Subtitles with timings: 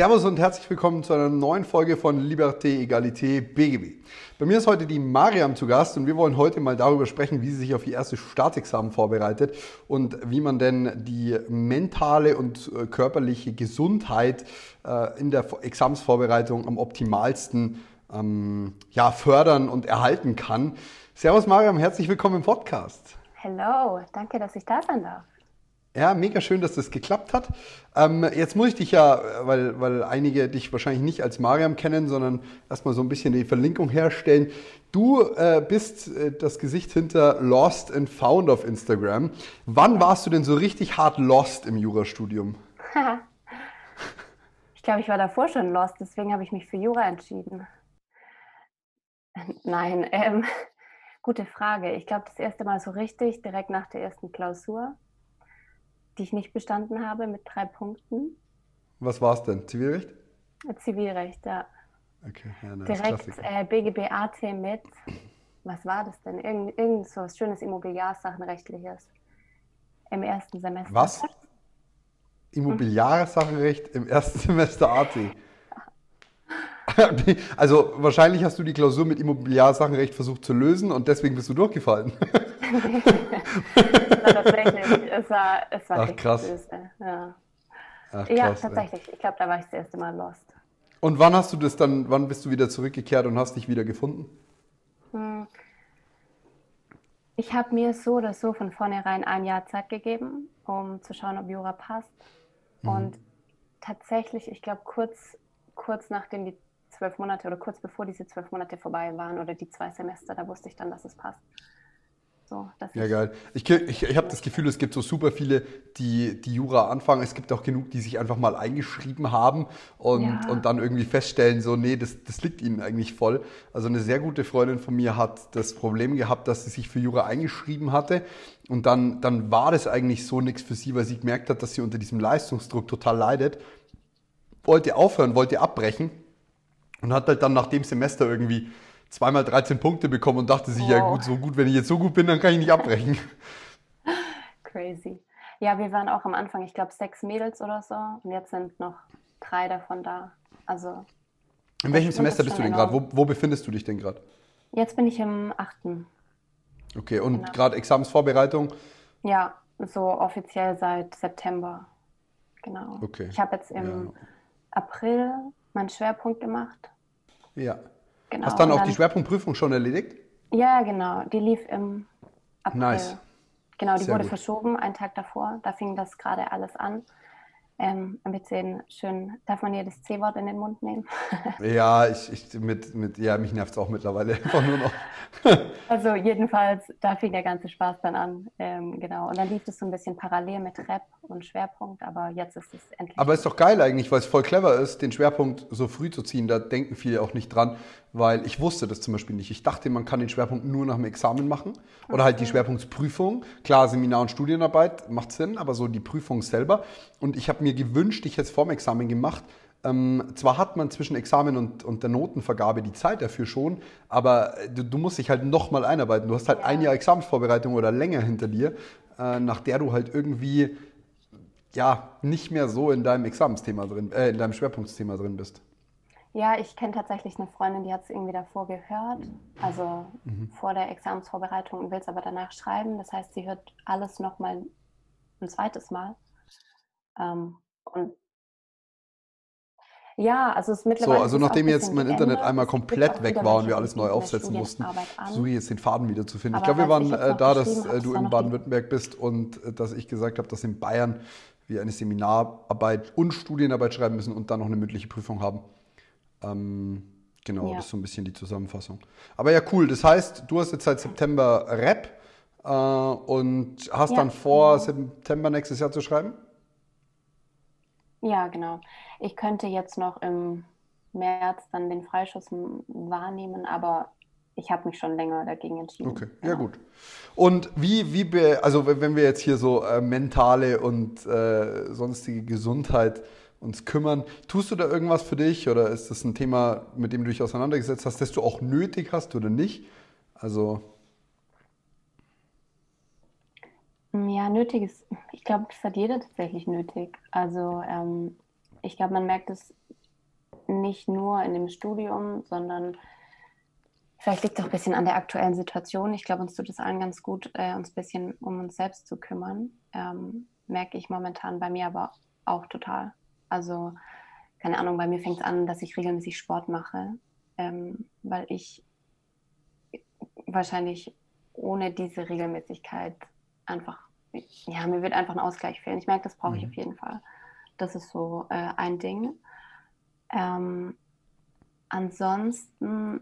[0.00, 4.02] Servus und herzlich willkommen zu einer neuen Folge von Liberté, Egalité, BGB.
[4.38, 7.42] Bei mir ist heute die Mariam zu Gast und wir wollen heute mal darüber sprechen,
[7.42, 9.54] wie sie sich auf ihr erstes Staatsexamen vorbereitet
[9.88, 14.46] und wie man denn die mentale und äh, körperliche Gesundheit
[14.86, 18.72] äh, in der Examsvorbereitung am optimalsten ähm,
[19.12, 20.78] fördern und erhalten kann.
[21.14, 23.18] Servus Mariam, herzlich willkommen im Podcast.
[23.44, 25.24] Hallo, danke, dass ich da sein darf.
[25.96, 27.48] Ja, mega schön, dass das geklappt hat.
[27.96, 32.06] Ähm, jetzt muss ich dich ja, weil, weil einige dich wahrscheinlich nicht als Mariam kennen,
[32.06, 34.52] sondern erstmal so ein bisschen die Verlinkung herstellen.
[34.92, 39.32] Du äh, bist äh, das Gesicht hinter Lost and Found auf Instagram.
[39.66, 42.54] Wann warst du denn so richtig hart lost im Jurastudium?
[44.76, 47.66] ich glaube, ich war davor schon lost, deswegen habe ich mich für Jura entschieden.
[49.64, 50.44] Nein, ähm,
[51.22, 51.94] gute Frage.
[51.94, 54.96] Ich glaube, das erste Mal so richtig, direkt nach der ersten Klausur
[56.18, 58.36] die ich nicht bestanden habe mit drei Punkten.
[58.98, 59.66] Was war es denn?
[59.66, 60.10] Zivilrecht?
[60.78, 61.66] Zivilrecht, ja.
[62.26, 62.86] Okay, ja, nice.
[62.86, 64.82] Direkt äh, BGB AT mit,
[65.64, 66.38] was war das denn?
[66.38, 69.08] Irgend, irgend so was schönes Immobiliarsachenrechtliches
[70.10, 70.94] im ersten Semester.
[70.94, 71.22] Was?
[72.52, 75.16] Immobiliarsachenrecht im ersten Semester AT?
[77.56, 81.54] Also wahrscheinlich hast du die Klausur mit Immobiliarsachenrecht versucht zu lösen und deswegen bist du
[81.54, 82.12] durchgefallen.
[84.24, 86.48] tatsächlich, es war, es war Ach, krass.
[86.48, 86.90] Böse.
[86.98, 87.34] Ja.
[88.12, 89.08] Ach, krass, ja, tatsächlich.
[89.08, 89.14] Ey.
[89.14, 90.46] Ich glaube, da war ich das erste Mal lost.
[91.00, 93.84] Und wann hast du das dann, wann bist du wieder zurückgekehrt und hast dich wieder
[93.84, 94.26] gefunden?
[95.12, 95.46] Hm.
[97.36, 101.38] Ich habe mir so oder so von vornherein ein Jahr Zeit gegeben, um zu schauen,
[101.38, 102.12] ob Jura passt.
[102.82, 102.88] Mhm.
[102.90, 103.18] Und
[103.80, 105.38] tatsächlich, ich glaube, kurz,
[105.74, 106.58] kurz nachdem die
[106.90, 110.46] zwölf Monate oder kurz bevor diese zwölf Monate vorbei waren oder die zwei Semester, da
[110.46, 111.40] wusste ich dann, dass es passt.
[112.50, 113.32] So, ja, geil.
[113.54, 115.62] Ich, ich, ich habe das Gefühl, es gibt so super viele,
[115.98, 117.22] die die Jura anfangen.
[117.22, 119.68] Es gibt auch genug, die sich einfach mal eingeschrieben haben
[119.98, 120.48] und, ja.
[120.48, 123.44] und dann irgendwie feststellen, so, nee, das, das liegt ihnen eigentlich voll.
[123.72, 126.98] Also eine sehr gute Freundin von mir hat das Problem gehabt, dass sie sich für
[126.98, 128.22] Jura eingeschrieben hatte
[128.68, 131.74] und dann, dann war das eigentlich so nichts für sie, weil sie gemerkt hat, dass
[131.74, 133.58] sie unter diesem Leistungsdruck total leidet.
[134.64, 136.10] Wollte aufhören, wollte abbrechen
[137.00, 138.72] und hat halt dann nach dem Semester irgendwie
[139.10, 140.90] zweimal 13 Punkte bekommen und dachte sich, oh.
[140.90, 143.18] ja gut, so gut, wenn ich jetzt so gut bin, dann kann ich nicht abbrechen.
[144.62, 145.18] Crazy.
[145.58, 148.78] Ja, wir waren auch am Anfang, ich glaube, sechs Mädels oder so und jetzt sind
[148.80, 148.94] noch
[149.40, 150.32] drei davon da.
[150.64, 151.04] Also.
[151.82, 152.92] In welchem Semester bist du denn gerade?
[152.92, 154.20] Wo, wo, befindest du dich denn gerade?
[154.72, 156.06] Jetzt bin ich im achten.
[156.96, 157.52] Okay, und genau.
[157.52, 158.72] gerade Examensvorbereitung?
[159.22, 161.86] Ja, so offiziell seit September.
[162.62, 162.98] Genau.
[163.00, 163.28] Okay.
[163.30, 164.12] Ich habe jetzt im ja.
[164.70, 165.32] April
[165.72, 166.90] meinen Schwerpunkt gemacht.
[167.54, 167.78] Ja.
[168.30, 168.46] Genau.
[168.46, 170.16] Hast dann auch dann, die Schwerpunktprüfung schon erledigt?
[170.52, 171.24] Ja, genau.
[171.24, 172.06] Die lief im
[172.62, 172.80] April.
[172.80, 173.16] Nice.
[173.78, 174.28] Genau, die Sehr wurde gut.
[174.30, 175.60] verschoben, einen Tag davor.
[175.62, 177.02] Da fing das gerade alles an.
[177.82, 181.06] Ähm, ein bisschen schön, darf man hier das C-Wort in den Mund nehmen?
[181.60, 184.92] ja, ich, ich, mit, mit, ja, mich nervt es auch mittlerweile einfach nur noch.
[185.88, 188.48] also jedenfalls, da fing der ganze Spaß dann an.
[188.58, 189.28] Ähm, genau.
[189.28, 192.74] Und dann lief es so ein bisschen parallel mit Rap und Schwerpunkt, aber jetzt ist
[192.74, 193.18] es endlich.
[193.18, 196.22] Aber ist doch geil eigentlich, weil es voll clever ist, den Schwerpunkt so früh zu
[196.22, 196.48] ziehen.
[196.48, 197.76] Da denken viele auch nicht dran,
[198.12, 199.50] weil ich wusste das zum Beispiel nicht.
[199.50, 201.72] Ich dachte, man kann den Schwerpunkt nur nach dem Examen machen
[202.08, 202.22] oder okay.
[202.24, 203.44] halt die Schwerpunktsprüfung.
[203.64, 206.84] Klar, Seminar und Studienarbeit macht Sinn, aber so die Prüfung selber.
[207.20, 209.44] Und ich habe mir gewünscht, ich hätte es vorm Examen gemacht.
[209.82, 214.54] Ähm, zwar hat man zwischen Examen und, und der Notenvergabe die Zeit dafür schon, aber
[214.74, 216.28] du, du musst dich halt nochmal einarbeiten.
[216.28, 218.74] Du hast halt ein Jahr Examensvorbereitung oder länger hinter dir,
[219.18, 220.76] äh, nach der du halt irgendwie
[221.74, 225.62] ja nicht mehr so in deinem Examensthema drin, äh, in deinem Schwerpunktsthema drin bist.
[226.32, 229.26] Ja, ich kenne tatsächlich eine Freundin, die hat es irgendwie davor gehört,
[229.60, 230.48] also mhm.
[230.52, 232.98] vor der Examensvorbereitung und will es aber danach schreiben.
[232.98, 234.62] Das heißt, sie hört alles nochmal
[235.40, 236.14] ein zweites Mal.
[237.18, 238.12] Ähm, und
[240.20, 241.18] ja, also es ist mittlerweile.
[241.18, 244.52] So, also nachdem jetzt mein Internet einmal komplett weg war und wir alles neu aufsetzen
[244.52, 244.84] mussten,
[245.16, 246.56] versuche ich jetzt den Faden wieder zu finden.
[246.56, 249.72] Aber ich glaube, wir waren äh, da, dass äh, du in Baden-Württemberg bist und äh,
[249.72, 251.20] dass ich gesagt habe, dass in Bayern
[251.68, 255.60] wir eine Seminararbeit und Studienarbeit schreiben müssen und dann noch eine mündliche Prüfung haben.
[256.42, 257.02] Ähm,
[257.44, 257.76] genau, ja.
[257.76, 258.98] das ist so ein bisschen die Zusammenfassung.
[259.38, 259.86] Aber ja, cool.
[259.86, 262.10] Das heißt, du hast jetzt seit September Rap
[262.62, 264.84] äh, und hast ja, dann vor, genau.
[264.84, 266.34] September nächstes Jahr zu schreiben?
[268.22, 268.80] Ja, genau.
[269.18, 270.64] Ich könnte jetzt noch im
[271.12, 274.10] März dann den Freischuss wahrnehmen, aber
[274.56, 276.10] ich habe mich schon länger dagegen entschieden.
[276.10, 276.78] Okay, ja, ja gut.
[277.34, 283.22] Und wie, wie also wenn wir jetzt hier so äh, mentale und äh, sonstige Gesundheit
[283.58, 287.24] uns kümmern, tust du da irgendwas für dich oder ist das ein Thema, mit dem
[287.24, 289.84] du dich auseinandergesetzt hast, das du auch nötig hast oder nicht?
[290.34, 290.82] Also.
[294.12, 297.16] Ja, nötig ist, ich glaube, das hat jeder tatsächlich nötig.
[297.30, 298.36] Also ähm,
[298.82, 299.72] ich glaube, man merkt es
[300.66, 302.96] nicht nur in dem Studium, sondern
[304.18, 306.12] vielleicht liegt es auch ein bisschen an der aktuellen Situation.
[306.12, 309.06] Ich glaube, uns tut es allen ganz gut, äh, uns ein bisschen um uns selbst
[309.06, 309.70] zu kümmern.
[309.92, 312.12] Ähm, merke ich momentan bei mir aber
[312.44, 313.12] auch total.
[313.48, 313.92] Also,
[314.58, 317.14] keine Ahnung, bei mir fängt es an, dass ich regelmäßig Sport mache,
[317.58, 318.84] ähm, weil ich
[320.46, 321.14] wahrscheinlich
[321.52, 323.16] ohne diese Regelmäßigkeit
[323.70, 323.98] einfach,
[324.32, 325.98] ja, mir wird einfach ein Ausgleich fehlen.
[325.98, 326.68] Ich merke, das brauche ich mhm.
[326.68, 327.20] auf jeden Fall.
[327.76, 329.34] Das ist so äh, ein Ding.
[330.32, 330.96] Ähm,
[331.88, 333.20] ansonsten,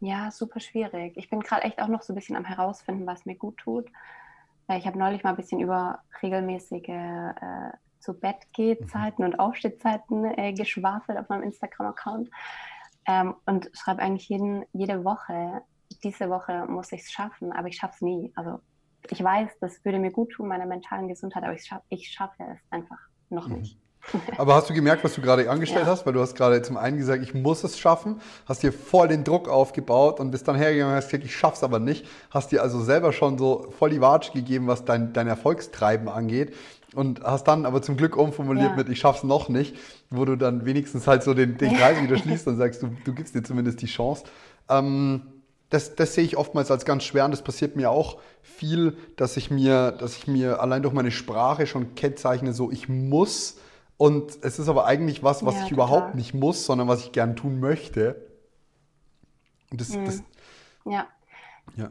[0.00, 1.16] ja, super schwierig.
[1.16, 3.86] Ich bin gerade echt auch noch so ein bisschen am herausfinden, was mir gut tut.
[4.68, 7.70] Ich habe neulich mal ein bisschen über regelmäßige äh,
[8.00, 8.36] zu Bett
[8.88, 12.30] Zeiten und Aufstehzeiten äh, geschwafelt auf meinem Instagram-Account
[13.06, 15.62] ähm, und schreibe eigentlich jeden, jede Woche,
[16.02, 18.32] diese Woche muss ich es schaffen, aber ich schaffe es nie.
[18.36, 18.60] Also
[19.10, 22.42] ich weiß, das würde mir gut tun, meiner mentalen Gesundheit, aber ich, schaff, ich schaffe
[22.52, 22.98] es einfach
[23.30, 23.58] noch mhm.
[23.58, 23.78] nicht.
[24.38, 25.90] Aber hast du gemerkt, was du gerade angestellt ja.
[25.90, 26.06] hast?
[26.06, 29.24] Weil du hast gerade zum einen gesagt, ich muss es schaffen, hast dir voll den
[29.24, 32.06] Druck aufgebaut und bist dann hergegangen und hast gesagt, ich schaff's aber nicht.
[32.30, 36.54] Hast dir also selber schon so voll die Watsche gegeben, was dein, dein Erfolgstreiben angeht
[36.94, 38.76] und hast dann aber zum Glück umformuliert ja.
[38.76, 39.76] mit ich schaff's noch nicht,
[40.10, 43.12] wo du dann wenigstens halt so den, den Kreis wieder schließt und sagst, du, du
[43.12, 44.24] gibst dir zumindest die Chance.
[44.68, 45.35] Ähm,
[45.70, 49.36] das, das sehe ich oftmals als ganz schwer und das passiert mir auch viel, dass
[49.36, 53.58] ich mir, dass ich mir allein durch meine Sprache schon kennzeichne, so ich muss
[53.96, 55.74] und es ist aber eigentlich was, was ja, ich total.
[55.74, 58.26] überhaupt nicht muss, sondern was ich gern tun möchte.
[59.70, 60.04] Und das, mhm.
[60.04, 60.22] das
[60.84, 61.06] ja.
[61.76, 61.90] Ja.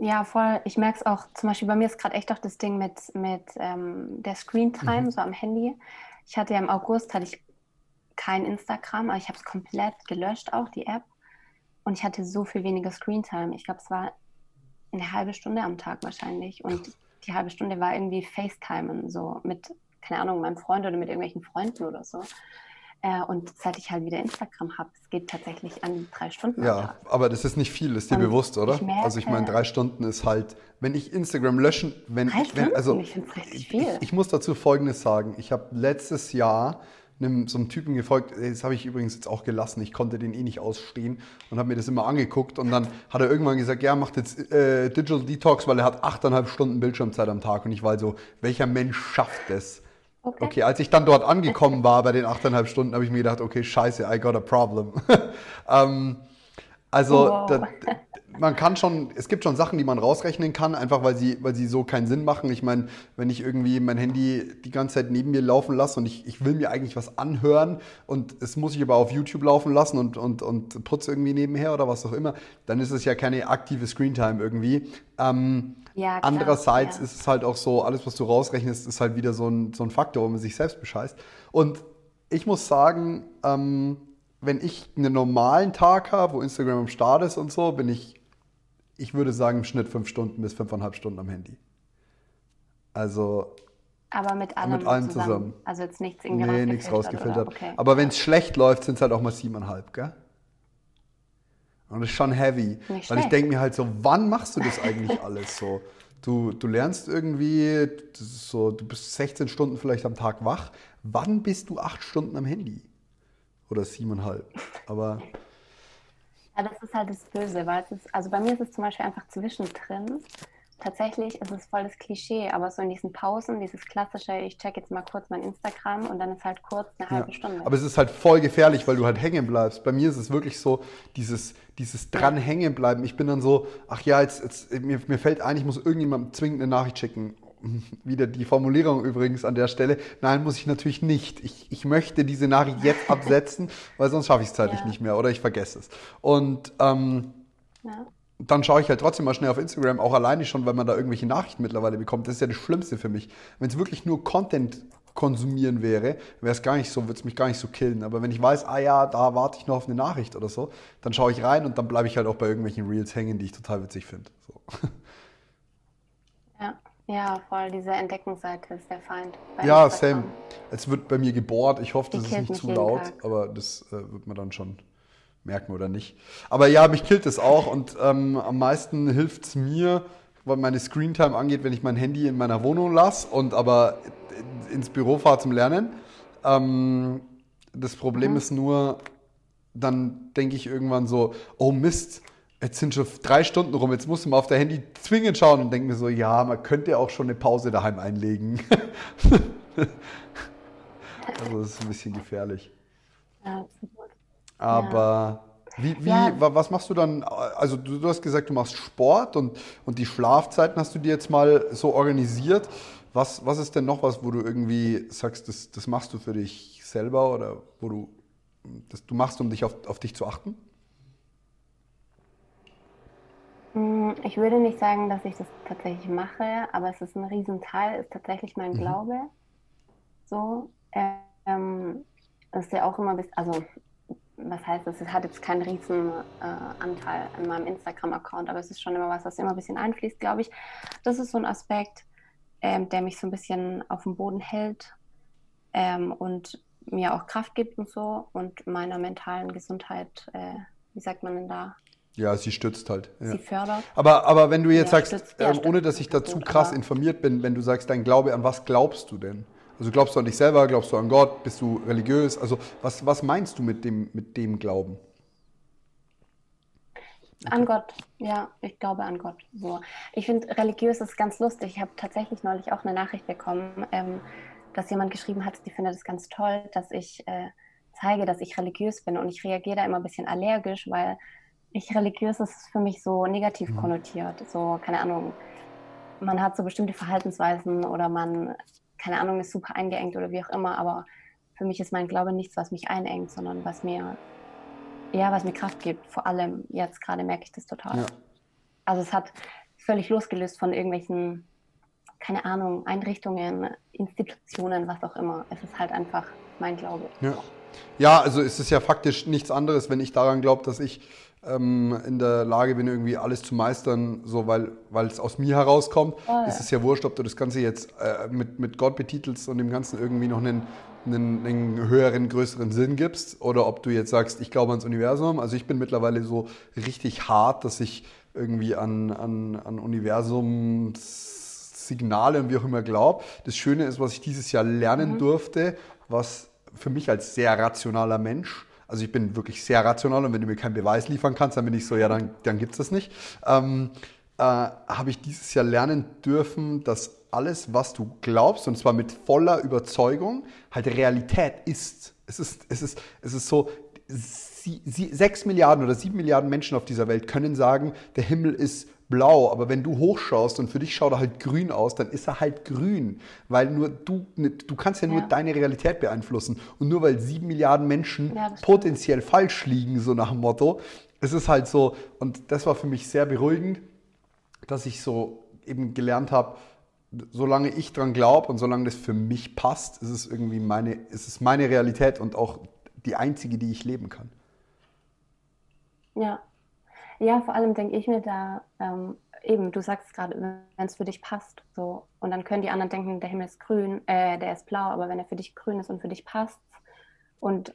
[0.00, 0.60] Ja, voll.
[0.64, 3.14] Ich merke es auch, zum Beispiel bei mir ist gerade echt auch das Ding mit,
[3.14, 5.10] mit ähm, der Screentime, mhm.
[5.10, 5.74] so am Handy.
[6.26, 7.40] Ich hatte ja im August, hatte ich
[8.16, 11.02] kein Instagram, aber ich habe es komplett gelöscht auch, die App.
[11.86, 13.54] Und ich hatte so viel weniger Screentime.
[13.54, 14.10] Ich glaube, es war
[14.90, 16.64] eine halbe Stunde am Tag wahrscheinlich.
[16.64, 16.90] Und
[17.24, 19.72] die halbe Stunde war irgendwie FaceTimen, so mit,
[20.02, 22.22] keine Ahnung, meinem Freund oder mit irgendwelchen Freunden oder so.
[23.02, 26.64] Äh, und seit ich halt wieder Instagram habe, es geht tatsächlich an drei Stunden.
[26.64, 28.74] Ja, aber das ist nicht viel, ist dir und bewusst, oder?
[28.74, 32.44] Ich merke, also ich meine, drei Stunden ist halt, wenn ich Instagram löschen, wenn, drei
[32.46, 32.70] Stunden?
[32.70, 33.16] wenn also ich.
[33.52, 36.80] Ich, ich, muss dazu Folgendes sagen: Ich habe letztes Jahr
[37.20, 40.34] einem, so einem Typen gefolgt, das habe ich übrigens jetzt auch gelassen, ich konnte den
[40.34, 41.18] eh nicht ausstehen
[41.50, 44.52] und habe mir das immer angeguckt und dann hat er irgendwann gesagt, ja, macht jetzt
[44.52, 48.16] äh, Digital Detox, weil er hat achteinhalb Stunden Bildschirmzeit am Tag und ich war so,
[48.40, 49.82] welcher Mensch schafft das?
[50.22, 50.44] Okay.
[50.44, 50.62] okay.
[50.62, 53.62] als ich dann dort angekommen war bei den 8,5 Stunden, habe ich mir gedacht, okay,
[53.62, 54.92] scheiße, I got a problem.
[55.68, 56.16] ähm,
[56.90, 57.48] also wow.
[57.48, 57.68] da,
[58.38, 61.54] man kann schon, es gibt schon Sachen, die man rausrechnen kann, einfach weil sie, weil
[61.54, 62.50] sie so keinen Sinn machen.
[62.50, 66.06] Ich meine, wenn ich irgendwie mein Handy die ganze Zeit neben mir laufen lasse und
[66.06, 69.72] ich, ich will mir eigentlich was anhören und es muss ich aber auf YouTube laufen
[69.72, 72.34] lassen und, und, und putze irgendwie nebenher oder was auch immer,
[72.66, 74.90] dann ist es ja keine aktive Screentime irgendwie.
[75.18, 77.04] Ähm, ja, klar, Andererseits ja.
[77.04, 79.82] ist es halt auch so, alles, was du rausrechnest, ist halt wieder so ein, so
[79.82, 81.16] ein Faktor, wo man sich selbst bescheißt.
[81.52, 81.82] Und
[82.28, 83.96] ich muss sagen, ähm,
[84.40, 88.15] wenn ich einen normalen Tag habe, wo Instagram am Start ist und so, bin ich,
[88.96, 91.58] ich würde sagen, im Schnitt fünf Stunden bis fünfeinhalb Stunden am Handy.
[92.94, 93.54] Also.
[94.10, 95.26] Aber mit allem, mit allem zusammen.
[95.26, 95.54] zusammen.
[95.64, 96.74] Also jetzt nichts irgendwie nee, rausgefiltert.
[96.74, 97.48] nichts rausgefiltert.
[97.48, 97.72] Okay.
[97.76, 100.12] Aber wenn es schlecht läuft, sind es halt auch mal siebeneinhalb, gell?
[101.88, 102.78] Und das ist schon heavy.
[102.88, 105.82] Nicht weil ich denke mir halt so, wann machst du das eigentlich alles so?
[106.22, 110.72] Du, du lernst irgendwie, so, du bist 16 Stunden vielleicht am Tag wach.
[111.02, 112.82] Wann bist du acht Stunden am Handy?
[113.70, 114.46] Oder siebeneinhalb?
[114.86, 115.20] Aber.
[116.56, 118.84] Ja, das ist halt das Böse, weil es ist, also bei mir ist es zum
[118.84, 120.22] Beispiel einfach zwischendrin
[120.78, 124.76] tatsächlich ist es voll das Klischee, aber so in diesen Pausen, dieses klassische, ich check
[124.76, 127.34] jetzt mal kurz mein Instagram und dann ist halt kurz eine halbe ja.
[127.34, 127.64] Stunde.
[127.64, 129.84] Aber es ist halt voll gefährlich, weil du halt hängen bleibst.
[129.84, 130.82] Bei mir ist es wirklich so,
[131.16, 133.04] dieses, dieses dran hängen bleiben.
[133.04, 136.32] Ich bin dann so, ach ja, jetzt, jetzt mir, mir fällt ein, ich muss irgendjemandem
[136.32, 137.36] zwingend eine Nachricht schicken.
[138.04, 139.98] Wieder die Formulierung übrigens an der Stelle.
[140.20, 141.44] Nein, muss ich natürlich nicht.
[141.44, 144.86] Ich, ich möchte diese Nachricht jetzt absetzen, weil sonst schaffe ich es zeitlich ja.
[144.86, 145.88] nicht mehr oder ich vergesse es.
[146.20, 147.32] Und ähm,
[147.82, 148.06] ja
[148.38, 150.94] dann schaue ich halt trotzdem mal schnell auf Instagram, auch alleine schon, weil man da
[150.94, 152.28] irgendwelche Nachrichten mittlerweile bekommt.
[152.28, 153.28] Das ist ja das Schlimmste für mich.
[153.58, 157.34] Wenn es wirklich nur Content konsumieren wäre, wäre es gar nicht so, würde es mich
[157.34, 158.02] gar nicht so killen.
[158.02, 160.70] Aber wenn ich weiß, ah ja, da warte ich noch auf eine Nachricht oder so,
[161.00, 163.46] dann schaue ich rein und dann bleibe ich halt auch bei irgendwelchen Reels hängen, die
[163.46, 164.30] ich total witzig finde.
[164.46, 164.60] So.
[167.06, 167.40] Ja.
[167.48, 169.38] Voll, diese Entdeckungsseite ist der Feind.
[169.64, 170.24] Ja, same.
[170.70, 171.80] Es wird bei mir gebohrt.
[171.80, 173.24] Ich hoffe, das ist nicht zu laut, Tag.
[173.24, 174.76] aber das äh, wird man dann schon
[175.44, 176.16] merken oder nicht.
[176.50, 180.04] Aber ja, mich killt es auch und ähm, am meisten hilft es mir,
[180.44, 183.98] was meine Screentime angeht, wenn ich mein Handy in meiner Wohnung lasse und aber
[184.72, 185.90] ins Büro fahre zum Lernen.
[186.44, 187.20] Ähm,
[187.72, 188.36] das Problem mhm.
[188.36, 188.98] ist nur,
[189.74, 192.22] dann denke ich irgendwann so, oh Mist,
[192.60, 195.70] jetzt sind schon drei Stunden rum, jetzt muss man auf der Handy zwingend schauen und
[195.70, 198.60] denke mir so, ja, man könnte auch schon eine Pause daheim einlegen.
[201.40, 202.70] also das ist ein bisschen gefährlich.
[203.44, 203.66] Ja,
[204.58, 205.44] Aber
[205.76, 206.32] wie, wie ja.
[206.38, 207.22] was machst du dann?
[207.22, 211.10] Also du, du, hast gesagt, du machst Sport und, und die Schlafzeiten hast du dir
[211.10, 212.68] jetzt mal so organisiert.
[213.12, 216.32] Was, was ist denn noch was, wo du irgendwie sagst, das, das machst du für
[216.32, 218.08] dich selber oder wo du
[218.88, 220.56] das du machst, um dich auf, auf dich zu achten?
[224.22, 228.10] Ich würde nicht sagen, dass ich das tatsächlich mache, aber es ist ein Riesenteil, ist
[228.10, 228.78] tatsächlich mein mhm.
[228.78, 229.20] Glaube.
[230.24, 232.04] So, ähm,
[232.52, 233.62] das ist ja auch immer bis, also
[234.38, 235.00] was heißt das?
[235.00, 239.10] Es hat jetzt keinen riesen äh, Anteil an meinem Instagram-Account, aber es ist schon immer
[239.10, 240.50] was, was immer ein bisschen einfließt, glaube ich.
[241.04, 242.06] Das ist so ein Aspekt,
[242.62, 244.94] ähm, der mich so ein bisschen auf dem Boden hält
[245.74, 250.54] ähm, und mir auch Kraft gibt und so und meiner mentalen Gesundheit, äh,
[250.94, 251.76] wie sagt man denn da,
[252.16, 253.10] ja, sie stützt halt.
[253.20, 253.32] Ja.
[253.32, 253.84] Sie fördert.
[253.94, 256.72] Aber, aber wenn du jetzt ja, sagst, stützt, ähm, ohne dass ich dazu gut, krass
[256.72, 259.44] informiert bin, wenn du sagst, dein Glaube, an was glaubst du denn?
[259.78, 262.38] Also glaubst du an dich selber, glaubst du an Gott, bist du religiös?
[262.38, 264.98] Also was, was meinst du mit dem, mit dem Glauben?
[266.94, 267.50] Okay.
[267.50, 269.36] An Gott, ja, ich glaube an Gott.
[269.54, 269.80] So.
[270.14, 271.74] Ich finde, religiös ist ganz lustig.
[271.76, 274.22] Ich habe tatsächlich neulich auch eine Nachricht bekommen, ähm,
[274.72, 277.48] dass jemand geschrieben hat, die findet es ganz toll, dass ich äh,
[278.00, 279.18] zeige, dass ich religiös bin.
[279.18, 281.18] Und ich reagiere da immer ein bisschen allergisch, weil
[281.76, 283.76] ich religiös ist für mich so negativ mhm.
[283.76, 284.48] konnotiert.
[284.48, 285.32] So, keine Ahnung,
[286.20, 288.54] man hat so bestimmte Verhaltensweisen oder man,
[288.98, 291.04] keine Ahnung, ist super eingeengt oder wie auch immer, aber
[291.54, 294.16] für mich ist mein Glaube nichts, was mich einengt, sondern was mir,
[295.12, 296.06] ja, was mir Kraft gibt.
[296.06, 297.98] Vor allem jetzt gerade merke ich das total.
[297.98, 298.06] Ja.
[298.84, 299.32] Also es hat
[299.76, 301.46] völlig losgelöst von irgendwelchen,
[302.18, 305.46] keine Ahnung, Einrichtungen, Institutionen, was auch immer.
[305.50, 306.26] Es ist halt einfach
[306.58, 307.08] mein Glaube.
[307.20, 307.34] Ja.
[307.98, 311.00] Ja, also es ist ja faktisch nichts anderes, wenn ich daran glaube, dass ich
[311.44, 314.72] ähm, in der Lage bin, irgendwie alles zu meistern, so weil
[315.06, 316.14] es aus mir herauskommt.
[316.26, 316.46] Oh, ja.
[316.46, 319.58] Es ist ja wurscht, ob du das Ganze jetzt äh, mit, mit Gott betitelst und
[319.58, 320.66] dem Ganzen irgendwie noch einen,
[321.04, 325.38] einen, einen, höheren, größeren Sinn gibst oder ob du jetzt sagst, ich glaube ans Universum.
[325.38, 332.50] Also ich bin mittlerweile so richtig hart, dass ich irgendwie an, an, an Universumssignale und
[332.50, 333.22] wie auch immer glaube.
[333.44, 335.18] Das Schöne ist, was ich dieses Jahr lernen mhm.
[335.18, 335.76] durfte,
[336.08, 340.40] was für mich als sehr rationaler Mensch also ich bin wirklich sehr rational und wenn
[340.40, 342.78] du mir keinen Beweis liefern kannst, dann bin ich so, ja, dann, dann gibt es
[342.78, 343.12] das nicht.
[343.44, 343.90] Ähm,
[344.38, 349.12] äh, habe ich dieses Jahr lernen dürfen, dass alles, was du glaubst, und zwar mit
[349.12, 352.14] voller Überzeugung, halt Realität ist.
[352.26, 353.70] Es ist, es ist, es ist so,
[354.86, 359.50] sechs Milliarden oder sieben Milliarden Menschen auf dieser Welt können sagen, der Himmel ist blau,
[359.50, 362.40] aber wenn du hochschaust und für dich schaut er halt grün aus, dann ist er
[362.40, 365.26] halt grün, weil nur du, du kannst ja nur ja.
[365.26, 370.30] deine Realität beeinflussen und nur weil sieben Milliarden Menschen ja, potenziell falsch liegen, so nach
[370.30, 370.80] dem Motto,
[371.20, 373.80] es ist halt so und das war für mich sehr beruhigend,
[374.66, 376.56] dass ich so eben gelernt habe,
[377.30, 381.28] solange ich dran glaube und solange das für mich passt, ist es irgendwie meine, ist
[381.28, 382.58] es meine Realität und auch
[383.04, 384.30] die einzige, die ich leben kann.
[386.14, 386.40] Ja,
[387.18, 390.40] ja, vor allem denke ich mir da, ähm, eben, du sagst gerade,
[390.76, 392.06] wenn es für dich passt, so.
[392.20, 395.08] Und dann können die anderen denken, der Himmel ist grün, äh, der ist blau, aber
[395.08, 396.60] wenn er für dich grün ist und für dich passt
[397.40, 397.74] und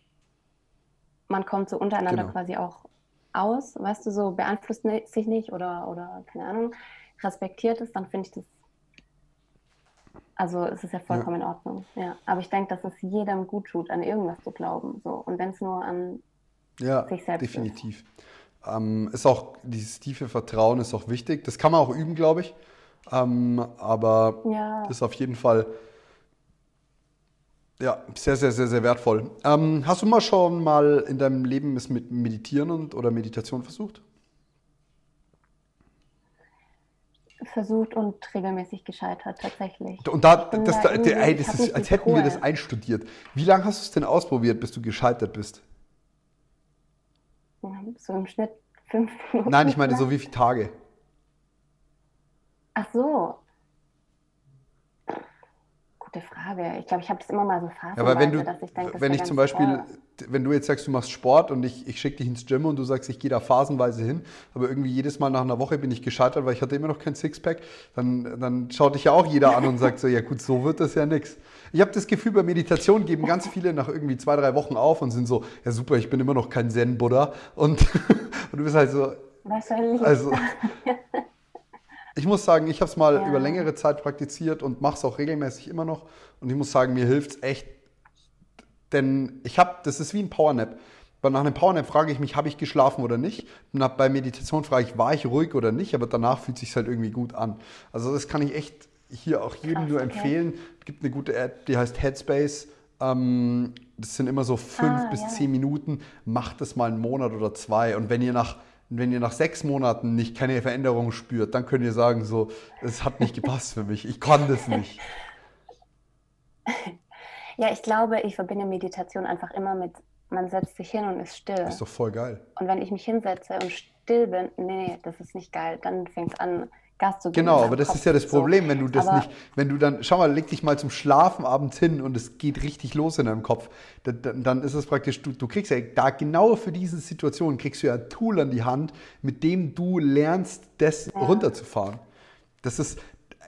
[1.27, 2.33] man kommt so untereinander genau.
[2.33, 2.85] quasi auch
[3.33, 6.75] aus, weißt du, so beeinflusst sich nicht oder, oder keine Ahnung,
[7.23, 8.43] respektiert es, dann finde ich das,
[10.35, 11.47] also es ist ja vollkommen ja.
[11.47, 11.85] in Ordnung.
[11.95, 12.17] Ja.
[12.25, 14.99] Aber ich denke, dass es jedem gut tut, an irgendwas zu glauben.
[15.03, 15.11] So.
[15.11, 16.21] Und wenn es nur an
[16.79, 17.99] ja, sich selbst definitiv.
[17.99, 18.05] ist.
[18.07, 18.21] Definitiv.
[18.65, 21.43] Ähm, ist auch, dieses tiefe Vertrauen ist auch wichtig.
[21.43, 22.53] Das kann man auch üben, glaube ich.
[23.11, 24.85] Ähm, aber ja.
[24.87, 25.65] ist auf jeden Fall
[27.81, 29.31] ja, sehr, sehr, sehr, sehr wertvoll.
[29.43, 33.63] Ähm, hast du mal schon mal in deinem Leben es mit Meditieren und, oder Meditation
[33.63, 34.01] versucht?
[37.53, 40.07] Versucht und regelmäßig gescheitert, tatsächlich.
[40.07, 43.07] Und da, das, da, ey, das ist, als hätten wir das einstudiert.
[43.33, 45.63] Wie lange hast du es denn ausprobiert, bis du gescheitert bist?
[47.97, 48.51] So im Schnitt
[48.87, 49.51] fünf Minuten.
[49.51, 50.69] Nein, ich meine so wie viele Tage?
[52.73, 53.35] Ach so.
[56.11, 56.77] gute Frage.
[56.79, 58.73] Ich glaube, ich habe das immer mal so phasenweise, Ja, aber wenn du, dass ich
[58.73, 60.27] denke, wenn ich zum Beispiel, toll.
[60.29, 62.77] wenn du jetzt sagst, du machst Sport und ich, ich schicke dich ins Gym und
[62.77, 64.21] du sagst, ich gehe da phasenweise hin,
[64.53, 66.99] aber irgendwie jedes Mal nach einer Woche bin ich gescheitert, weil ich hatte immer noch
[66.99, 67.61] kein Sixpack,
[67.95, 70.79] dann, dann schaut dich ja auch jeder an und sagt so, ja gut, so wird
[70.79, 71.37] das ja nix.
[71.71, 75.01] Ich habe das Gefühl, bei Meditation geben ganz viele nach irgendwie zwei, drei Wochen auf
[75.01, 77.81] und sind so, ja super, ich bin immer noch kein Zen-Buddha und,
[78.51, 79.13] und du bist halt so,
[79.43, 80.01] Wahrscheinlich.
[80.01, 80.31] also,
[82.15, 83.27] ich muss sagen, ich habe es mal Ja.
[83.27, 86.05] über längere Zeit praktiziert und mache es auch regelmäßig immer noch.
[86.41, 87.67] Und ich muss sagen, mir hilft es echt.
[88.91, 90.77] Denn ich habe, das ist wie ein Powernap.
[91.21, 93.47] Weil nach einem Powernap frage ich mich, habe ich geschlafen oder nicht?
[93.71, 95.95] Bei Meditation frage ich, war ich ruhig oder nicht?
[95.95, 97.59] Aber danach fühlt es sich halt irgendwie gut an.
[97.91, 100.53] Also das kann ich echt hier auch jedem Krass, nur empfehlen.
[100.79, 102.67] Es gibt eine gute App, die heißt Headspace.
[102.99, 105.27] Ähm, das sind immer so fünf Ah, bis ja.
[105.27, 106.01] zehn Minuten.
[106.25, 107.95] Macht das mal einen Monat oder zwei.
[107.97, 108.57] Und wenn ihr nach
[108.93, 112.51] wenn ihr nach sechs Monaten nicht keine Veränderung spürt, dann könnt ihr sagen, so,
[112.81, 114.99] es hat nicht gepasst für mich, ich kann das nicht.
[117.57, 119.91] Ja, ich glaube, ich verbinde Meditation einfach immer mit,
[120.29, 121.57] man setzt sich hin und ist still.
[121.57, 122.39] Das ist doch voll geil.
[122.59, 125.77] Und wenn ich mich hinsetze und still bin, nee, das ist nicht geil.
[125.83, 126.69] Dann fängt es an,
[127.01, 127.45] Gas zu geben.
[127.47, 127.97] Genau, aber das Kopf.
[127.97, 128.29] ist ja das So.
[128.29, 130.89] Problem, wenn du das Aber- nicht, wenn du dann, schau mal, leg dich mal zum
[130.89, 133.69] Schlafen abends hin und es geht richtig los in deinem Kopf,
[134.03, 137.83] dann, dann- ist es praktisch, du, du kriegst ja da genau für diese Situation, kriegst
[137.83, 141.99] du ja ein Tool an die Hand, mit dem du lernst, das runterzufahren.
[142.61, 142.99] Das ist,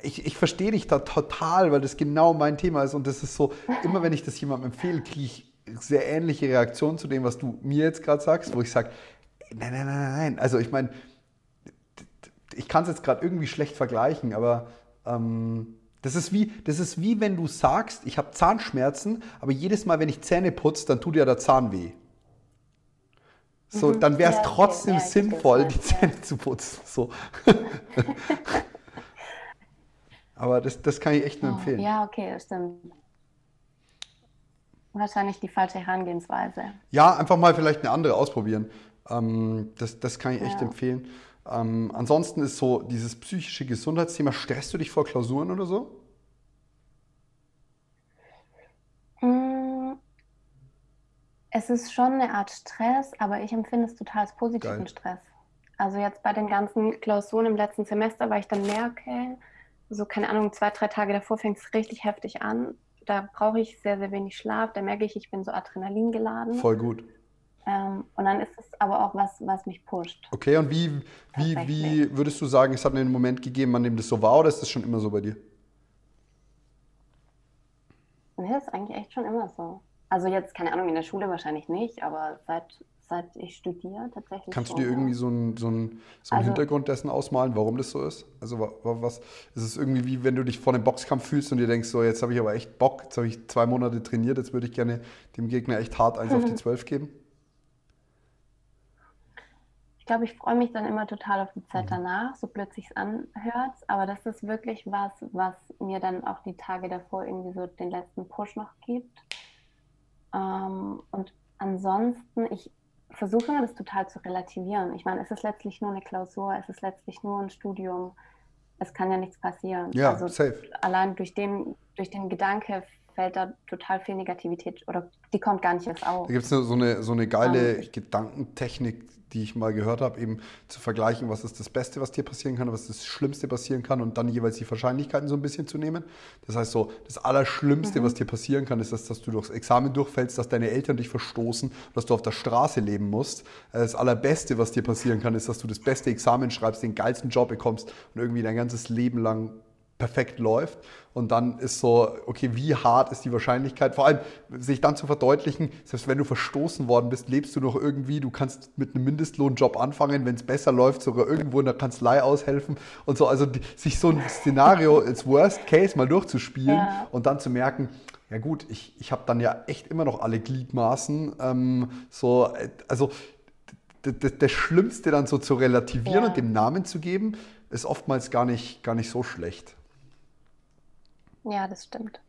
[0.01, 3.35] ich, ich verstehe dich da total, weil das genau mein Thema ist und das ist
[3.35, 7.37] so, immer wenn ich das jemandem empfehle, kriege ich sehr ähnliche Reaktionen zu dem, was
[7.37, 8.89] du mir jetzt gerade sagst, wo ich sage,
[9.55, 10.39] nein, nein, nein, nein, nein.
[10.39, 10.89] Also ich meine,
[12.57, 14.67] ich kann es jetzt gerade irgendwie schlecht vergleichen, aber
[15.05, 19.85] ähm, das, ist wie, das ist wie wenn du sagst, ich habe Zahnschmerzen, aber jedes
[19.85, 21.91] Mal, wenn ich Zähne putze, dann tut ja der Zahn weh.
[23.69, 23.99] So, Mhm.
[23.99, 26.79] dann wäre es Ja, trotzdem Ja, sinnvoll, die Zähne zu putzen.
[26.85, 27.09] So.
[30.35, 31.79] aber das, das kann ich echt nur Oh, empfehlen.
[31.81, 32.77] ja, okay, das stimmt.
[34.93, 36.61] Wahrscheinlich die falsche Herangehensweise.
[36.91, 38.69] Ja, einfach mal vielleicht eine andere ausprobieren.
[39.09, 40.61] Ähm, das, das kann ich echt Ja.
[40.61, 41.07] empfehlen.
[41.45, 45.99] Ähm, ansonsten ist so dieses psychische Gesundheitsthema, stresst du dich vor Klausuren oder so?
[49.21, 49.93] Mm,
[51.51, 54.87] Es ist schon eine Art Stress, aber ich empfinde es total als positiven Geil.
[54.87, 55.19] Stress.
[55.77, 59.37] Also jetzt bei den ganzen Klausuren im letzten Semester, weil ich dann merke,
[59.89, 62.75] so keine Ahnung, zwei, drei Tage davor fängt es richtig heftig an.
[63.05, 64.73] Da brauche ich sehr, sehr wenig Schlaf.
[64.73, 66.53] Da merke ich, ich bin so Adrenalin geladen.
[66.53, 67.03] Voll gut.
[67.65, 70.25] Ähm, und dann ist es aber auch was, was mich pusht.
[70.31, 71.01] Okay, und wie,
[71.37, 74.39] wie, wie würdest du sagen, es hat einen Moment gegeben, an dem das so war
[74.39, 75.37] oder ist das schon immer so bei dir?
[78.35, 79.81] Und das ist eigentlich echt schon immer so.
[80.09, 82.63] Also jetzt, keine Ahnung, in der Schule wahrscheinlich nicht, aber seit,
[83.07, 84.91] seit ich studiere tatsächlich Kannst du schon, dir ja.
[84.97, 88.25] irgendwie so einen so einen- so einen Also- Hintergrund dessen ausmalen, warum das so ist?
[88.41, 89.19] Also wa- wa- was
[89.55, 92.03] ist es irgendwie wie, wenn du dich vor einem Boxkampf fühlst und dir denkst, so
[92.03, 94.73] jetzt habe ich aber echt Bock, jetzt habe ich zwei Monate trainiert, jetzt würde ich
[94.73, 95.01] gerne
[95.37, 97.09] dem Gegner echt hart eins auf die zwölf geben?
[100.03, 101.69] Ich glaube, ich freue mich dann immer total auf die Mhm.
[101.69, 103.71] Zeit danach, so blöd sich's anhört.
[103.87, 107.89] Aber das ist wirklich was, was mir dann auch die Tage davor irgendwie so den
[107.89, 109.17] letzten Push noch gibt.
[110.35, 112.69] Ähm, und ansonsten, ich
[113.11, 114.93] versuche immer das total zu relativieren.
[114.93, 118.13] Ich meine, es ist letztlich nur eine Klausur, es ist letztlich nur ein Studium.
[118.79, 119.93] Es kann ja nichts passieren.
[119.93, 120.69] Ja, also safe.
[120.81, 122.83] allein durch den, durch den Gedanke
[123.15, 126.27] fällt da total viel Negativität oder die kommt gar nicht erst auf.
[126.27, 129.99] Da gibt es so eine, so eine geile Ähm, ich- Gedankentechnik, die ich mal gehört
[130.01, 133.05] habe, eben zu vergleichen, was ist das Beste, was dir passieren kann, was ist das
[133.07, 136.03] Schlimmste passieren kann und dann jeweils die Wahrscheinlichkeiten so ein bisschen zu nehmen.
[136.45, 138.03] Das heißt so, das Allerschlimmste, Mhm.
[138.03, 141.09] was dir passieren kann, ist, dass, dass du durchs Examen durchfällst, dass deine Eltern dich
[141.09, 143.43] verstoßen, dass du auf der Straße leben musst.
[143.71, 147.31] Das Allerbeste, was dir passieren kann, ist, dass du das beste Examen schreibst, den geilsten
[147.31, 149.49] Job bekommst und irgendwie dein ganzes Leben lang
[150.03, 150.77] perfekt läuft.
[151.13, 153.95] Und dann ist so, okay, wie hart ist die Wahrscheinlichkeit?
[153.95, 154.19] Vor allem,
[154.59, 158.29] sich dann zu verdeutlichen, selbst wenn du verstoßen worden bist, lebst du noch irgendwie, du
[158.29, 162.75] kannst mit einem Mindestlohnjob anfangen, wenn es besser läuft, sogar irgendwo in der Kanzlei aushelfen
[163.05, 163.27] und so.
[163.27, 167.07] Also die, sich so ein Szenario als Worst Case mal durchzuspielen Ja.
[167.11, 167.87] und dann zu merken,
[168.29, 171.35] ja gut, ich, ich habe dann ja echt immer noch alle Gliedmaßen.
[171.39, 173.09] Ähm, so, äh, also
[174.01, 176.27] das Schlimmste dann so zu relativieren Ja.
[176.29, 177.37] und dem Namen zu geben,
[177.69, 179.75] ist oftmals gar nicht, gar nicht so schlecht.
[181.43, 182.19] Ja, das stimmt.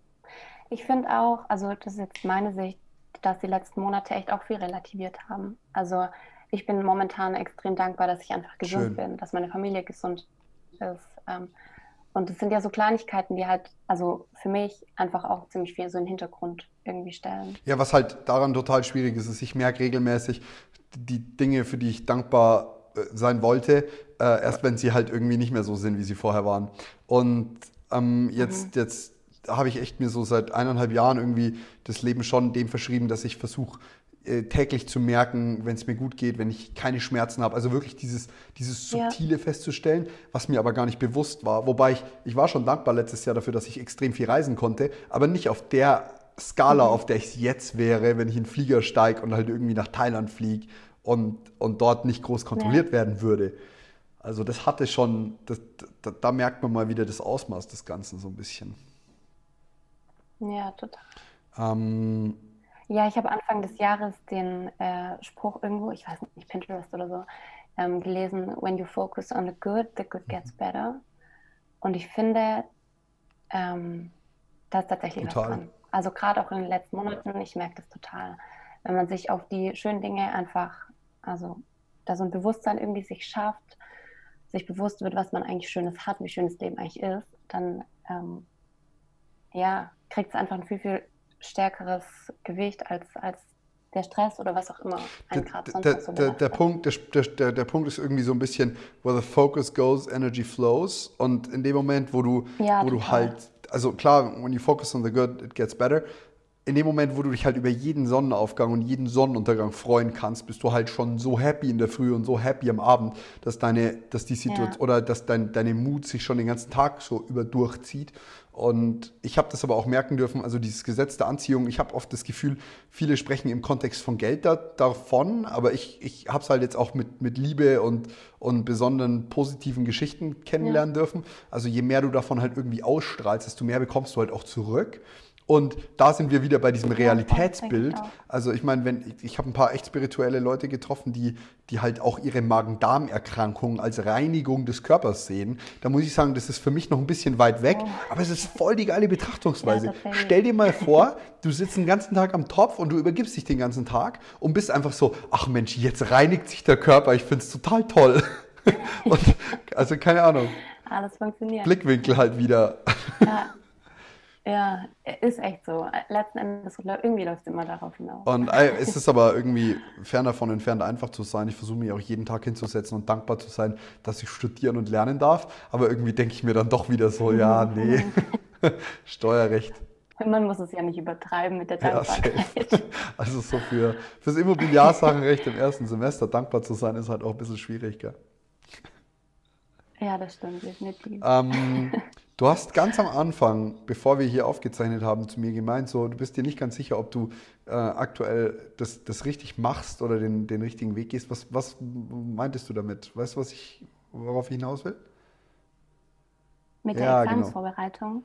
[0.71, 2.79] Ich finde auch, also das ist jetzt meine Sicht,
[3.23, 5.59] dass die letzten Monate echt auch viel relativiert haben.
[5.73, 6.07] Also
[6.51, 8.97] ich bin momentan extrem dankbar, dass ich einfach gesund Schön.
[8.97, 10.27] bin, dass meine Familie gesund
[10.73, 11.07] ist.
[11.27, 11.49] Ähm,
[12.13, 15.89] und es sind ja so Kleinigkeiten, die halt, also für mich einfach auch ziemlich viel
[15.91, 17.59] so in den Hintergrund irgendwie stellen.
[17.65, 20.41] Ja, was halt daran total schwierig ist, ist, ich merke regelmäßig
[20.97, 23.89] die Dinge, für die ich dankbar äh, sein wollte,
[24.21, 26.71] äh, erst wenn sie halt irgendwie nicht mehr so sind, wie sie vorher waren.
[27.09, 27.59] Und
[27.95, 29.13] ähm, jetzt, jetzt
[29.49, 33.25] habe ich echt mir so seit eineinhalb Jahren irgendwie das Leben schon dem verschrieben, dass
[33.25, 33.79] ich versuche,
[34.25, 37.55] äh, täglich zu merken, wenn es mir gut geht, wenn ich keine Schmerzen habe.
[37.55, 39.39] Also wirklich dieses, dieses Subtile ja.
[39.39, 41.67] festzustellen, was mir aber gar nicht bewusst war.
[41.67, 44.91] Wobei ich, ich war schon dankbar letztes Jahr dafür, dass ich extrem viel reisen konnte,
[45.11, 46.91] aber nicht auf der Skala, mhm.
[46.91, 49.89] auf der ich jetzt wäre, wenn ich in den Flieger steige und halt irgendwie nach
[49.89, 50.69] Thailand fliege
[51.03, 52.93] und, und dort nicht groß kontrolliert ja.
[52.93, 53.53] werden würde.
[54.25, 55.61] Also das hatte schon, das,
[56.01, 58.75] da, da merkt man mal wieder das Ausmaß des Ganzen so ein bisschen.
[60.41, 61.03] Ja, total.
[61.59, 62.35] Ähm,
[62.89, 67.07] ja, ich habe Anfang des Jahres den äh, Spruch irgendwo, ich weiß nicht, Pinterest oder
[67.07, 67.25] so,
[67.77, 70.57] ähm, gelesen, when you focus on the good, the good gets mhm.
[70.57, 71.01] better.
[71.81, 72.65] Und ich finde,
[73.51, 74.11] ähm,
[74.71, 75.51] da ist tatsächlich total.
[75.51, 75.71] was dran.
[75.91, 78.39] Also gerade auch in den letzten Monaten, ich merke das total.
[78.85, 80.75] Wenn man sich auf die schönen Dinge einfach,
[81.21, 81.59] also
[82.07, 83.77] da so ein Bewusstsein irgendwie sich schafft,
[84.55, 87.85] sich bewusst wird, was man eigentlich Schönes hat, wie schön das Leben eigentlich ist, dann
[88.09, 88.47] ähm,
[89.53, 91.03] ja, kriegt es einfach ein viel, viel
[91.41, 92.05] stärkeres
[92.45, 93.39] Gewicht als, als
[93.95, 94.99] der Stress oder was auch immer
[95.33, 98.77] sonst der, so der, der, Punkt, der, der, der Punkt ist irgendwie so ein bisschen,
[99.03, 101.09] where the focus goes, energy flows.
[101.19, 104.95] Und in dem Moment, wo du, ja, wo du halt, also klar, when you focus
[104.95, 106.05] on the good, it gets better.
[106.67, 110.47] In dem Moment, wo du dich halt über jeden Sonnenaufgang und jeden Sonnenuntergang freuen kannst,
[110.47, 113.59] bist du halt schon so happy in der Früh und so happy am Abend, dass
[113.59, 114.81] deine, dass die Situation ja.
[114.81, 118.13] oder dass dein, deine Mut sich schon den ganzen Tag so über durchzieht.
[118.55, 121.93] Und ich habe das aber auch merken dürfen, also dieses Gesetz der Anziehung, ich habe
[121.93, 122.57] oft das Gefühl,
[122.89, 126.77] viele sprechen im Kontext von Geld da, davon, aber ich, ich habe es halt jetzt
[126.77, 128.07] auch mit, mit Liebe und,
[128.39, 131.01] und besonderen positiven Geschichten kennenlernen ja.
[131.01, 131.25] dürfen.
[131.51, 135.01] Also je mehr du davon halt irgendwie ausstrahlst, desto mehr bekommst du halt auch zurück.
[135.47, 137.95] Und da sind wir wieder bei diesem Realitätsbild.
[138.29, 141.37] Also ich meine, wenn ich, ich habe ein paar echt spirituelle Leute getroffen, die,
[141.69, 145.59] die halt auch ihre Magen-Darm-Erkrankung als Reinigung des Körpers sehen.
[145.83, 147.89] Da muss ich sagen, das ist für mich noch ein bisschen weit weg, oh.
[148.09, 149.89] aber es ist voll die geile Betrachtungsweise.
[149.89, 153.37] Ja, Stell dir mal vor, du sitzt den ganzen Tag am Topf und du übergibst
[153.37, 157.13] dich den ganzen Tag und bist einfach so, ach Mensch, jetzt reinigt sich der Körper,
[157.13, 158.23] ich finde es total toll.
[159.05, 159.21] und,
[159.77, 160.49] also keine Ahnung.
[160.89, 161.65] Alles funktioniert.
[161.65, 162.79] Blickwinkel halt wieder.
[163.21, 163.51] Ja.
[164.47, 164.85] Ja,
[165.23, 165.87] ist echt so.
[166.11, 168.27] Letzten Endes, irgendwie läuft es immer darauf hinaus.
[168.27, 171.49] Und es ist aber irgendwie fern davon entfernt, einfach zu sein.
[171.49, 174.91] Ich versuche mich auch jeden Tag hinzusetzen und dankbar zu sein, dass ich studieren und
[174.91, 175.67] lernen darf.
[175.71, 178.05] Aber irgendwie denke ich mir dann doch wieder so, ja, nee,
[179.07, 179.75] Steuerrecht.
[180.25, 182.71] Man muss es ja nicht übertreiben mit der Dankbarkeit.
[182.71, 182.79] Ja,
[183.17, 187.37] also so für fürs Immobiliarsachenrecht im ersten Semester dankbar zu sein, ist halt auch ein
[187.37, 188.15] bisschen schwierig, gell?
[190.01, 191.21] Ja, das stimmt, definitiv.
[191.25, 191.93] Ähm,
[192.37, 196.17] Du hast ganz am Anfang, bevor wir hier aufgezeichnet haben, zu mir gemeint, so, du
[196.17, 197.31] bist dir nicht ganz sicher, ob du
[197.67, 201.31] äh, aktuell das, das richtig machst oder den, den richtigen Weg gehst.
[201.31, 203.17] Was, was meintest du damit?
[203.17, 204.97] Weißt du, was ich, worauf ich hinaus will?
[206.83, 207.23] Mit der ja.
[207.23, 208.25] Examensvorbereitung?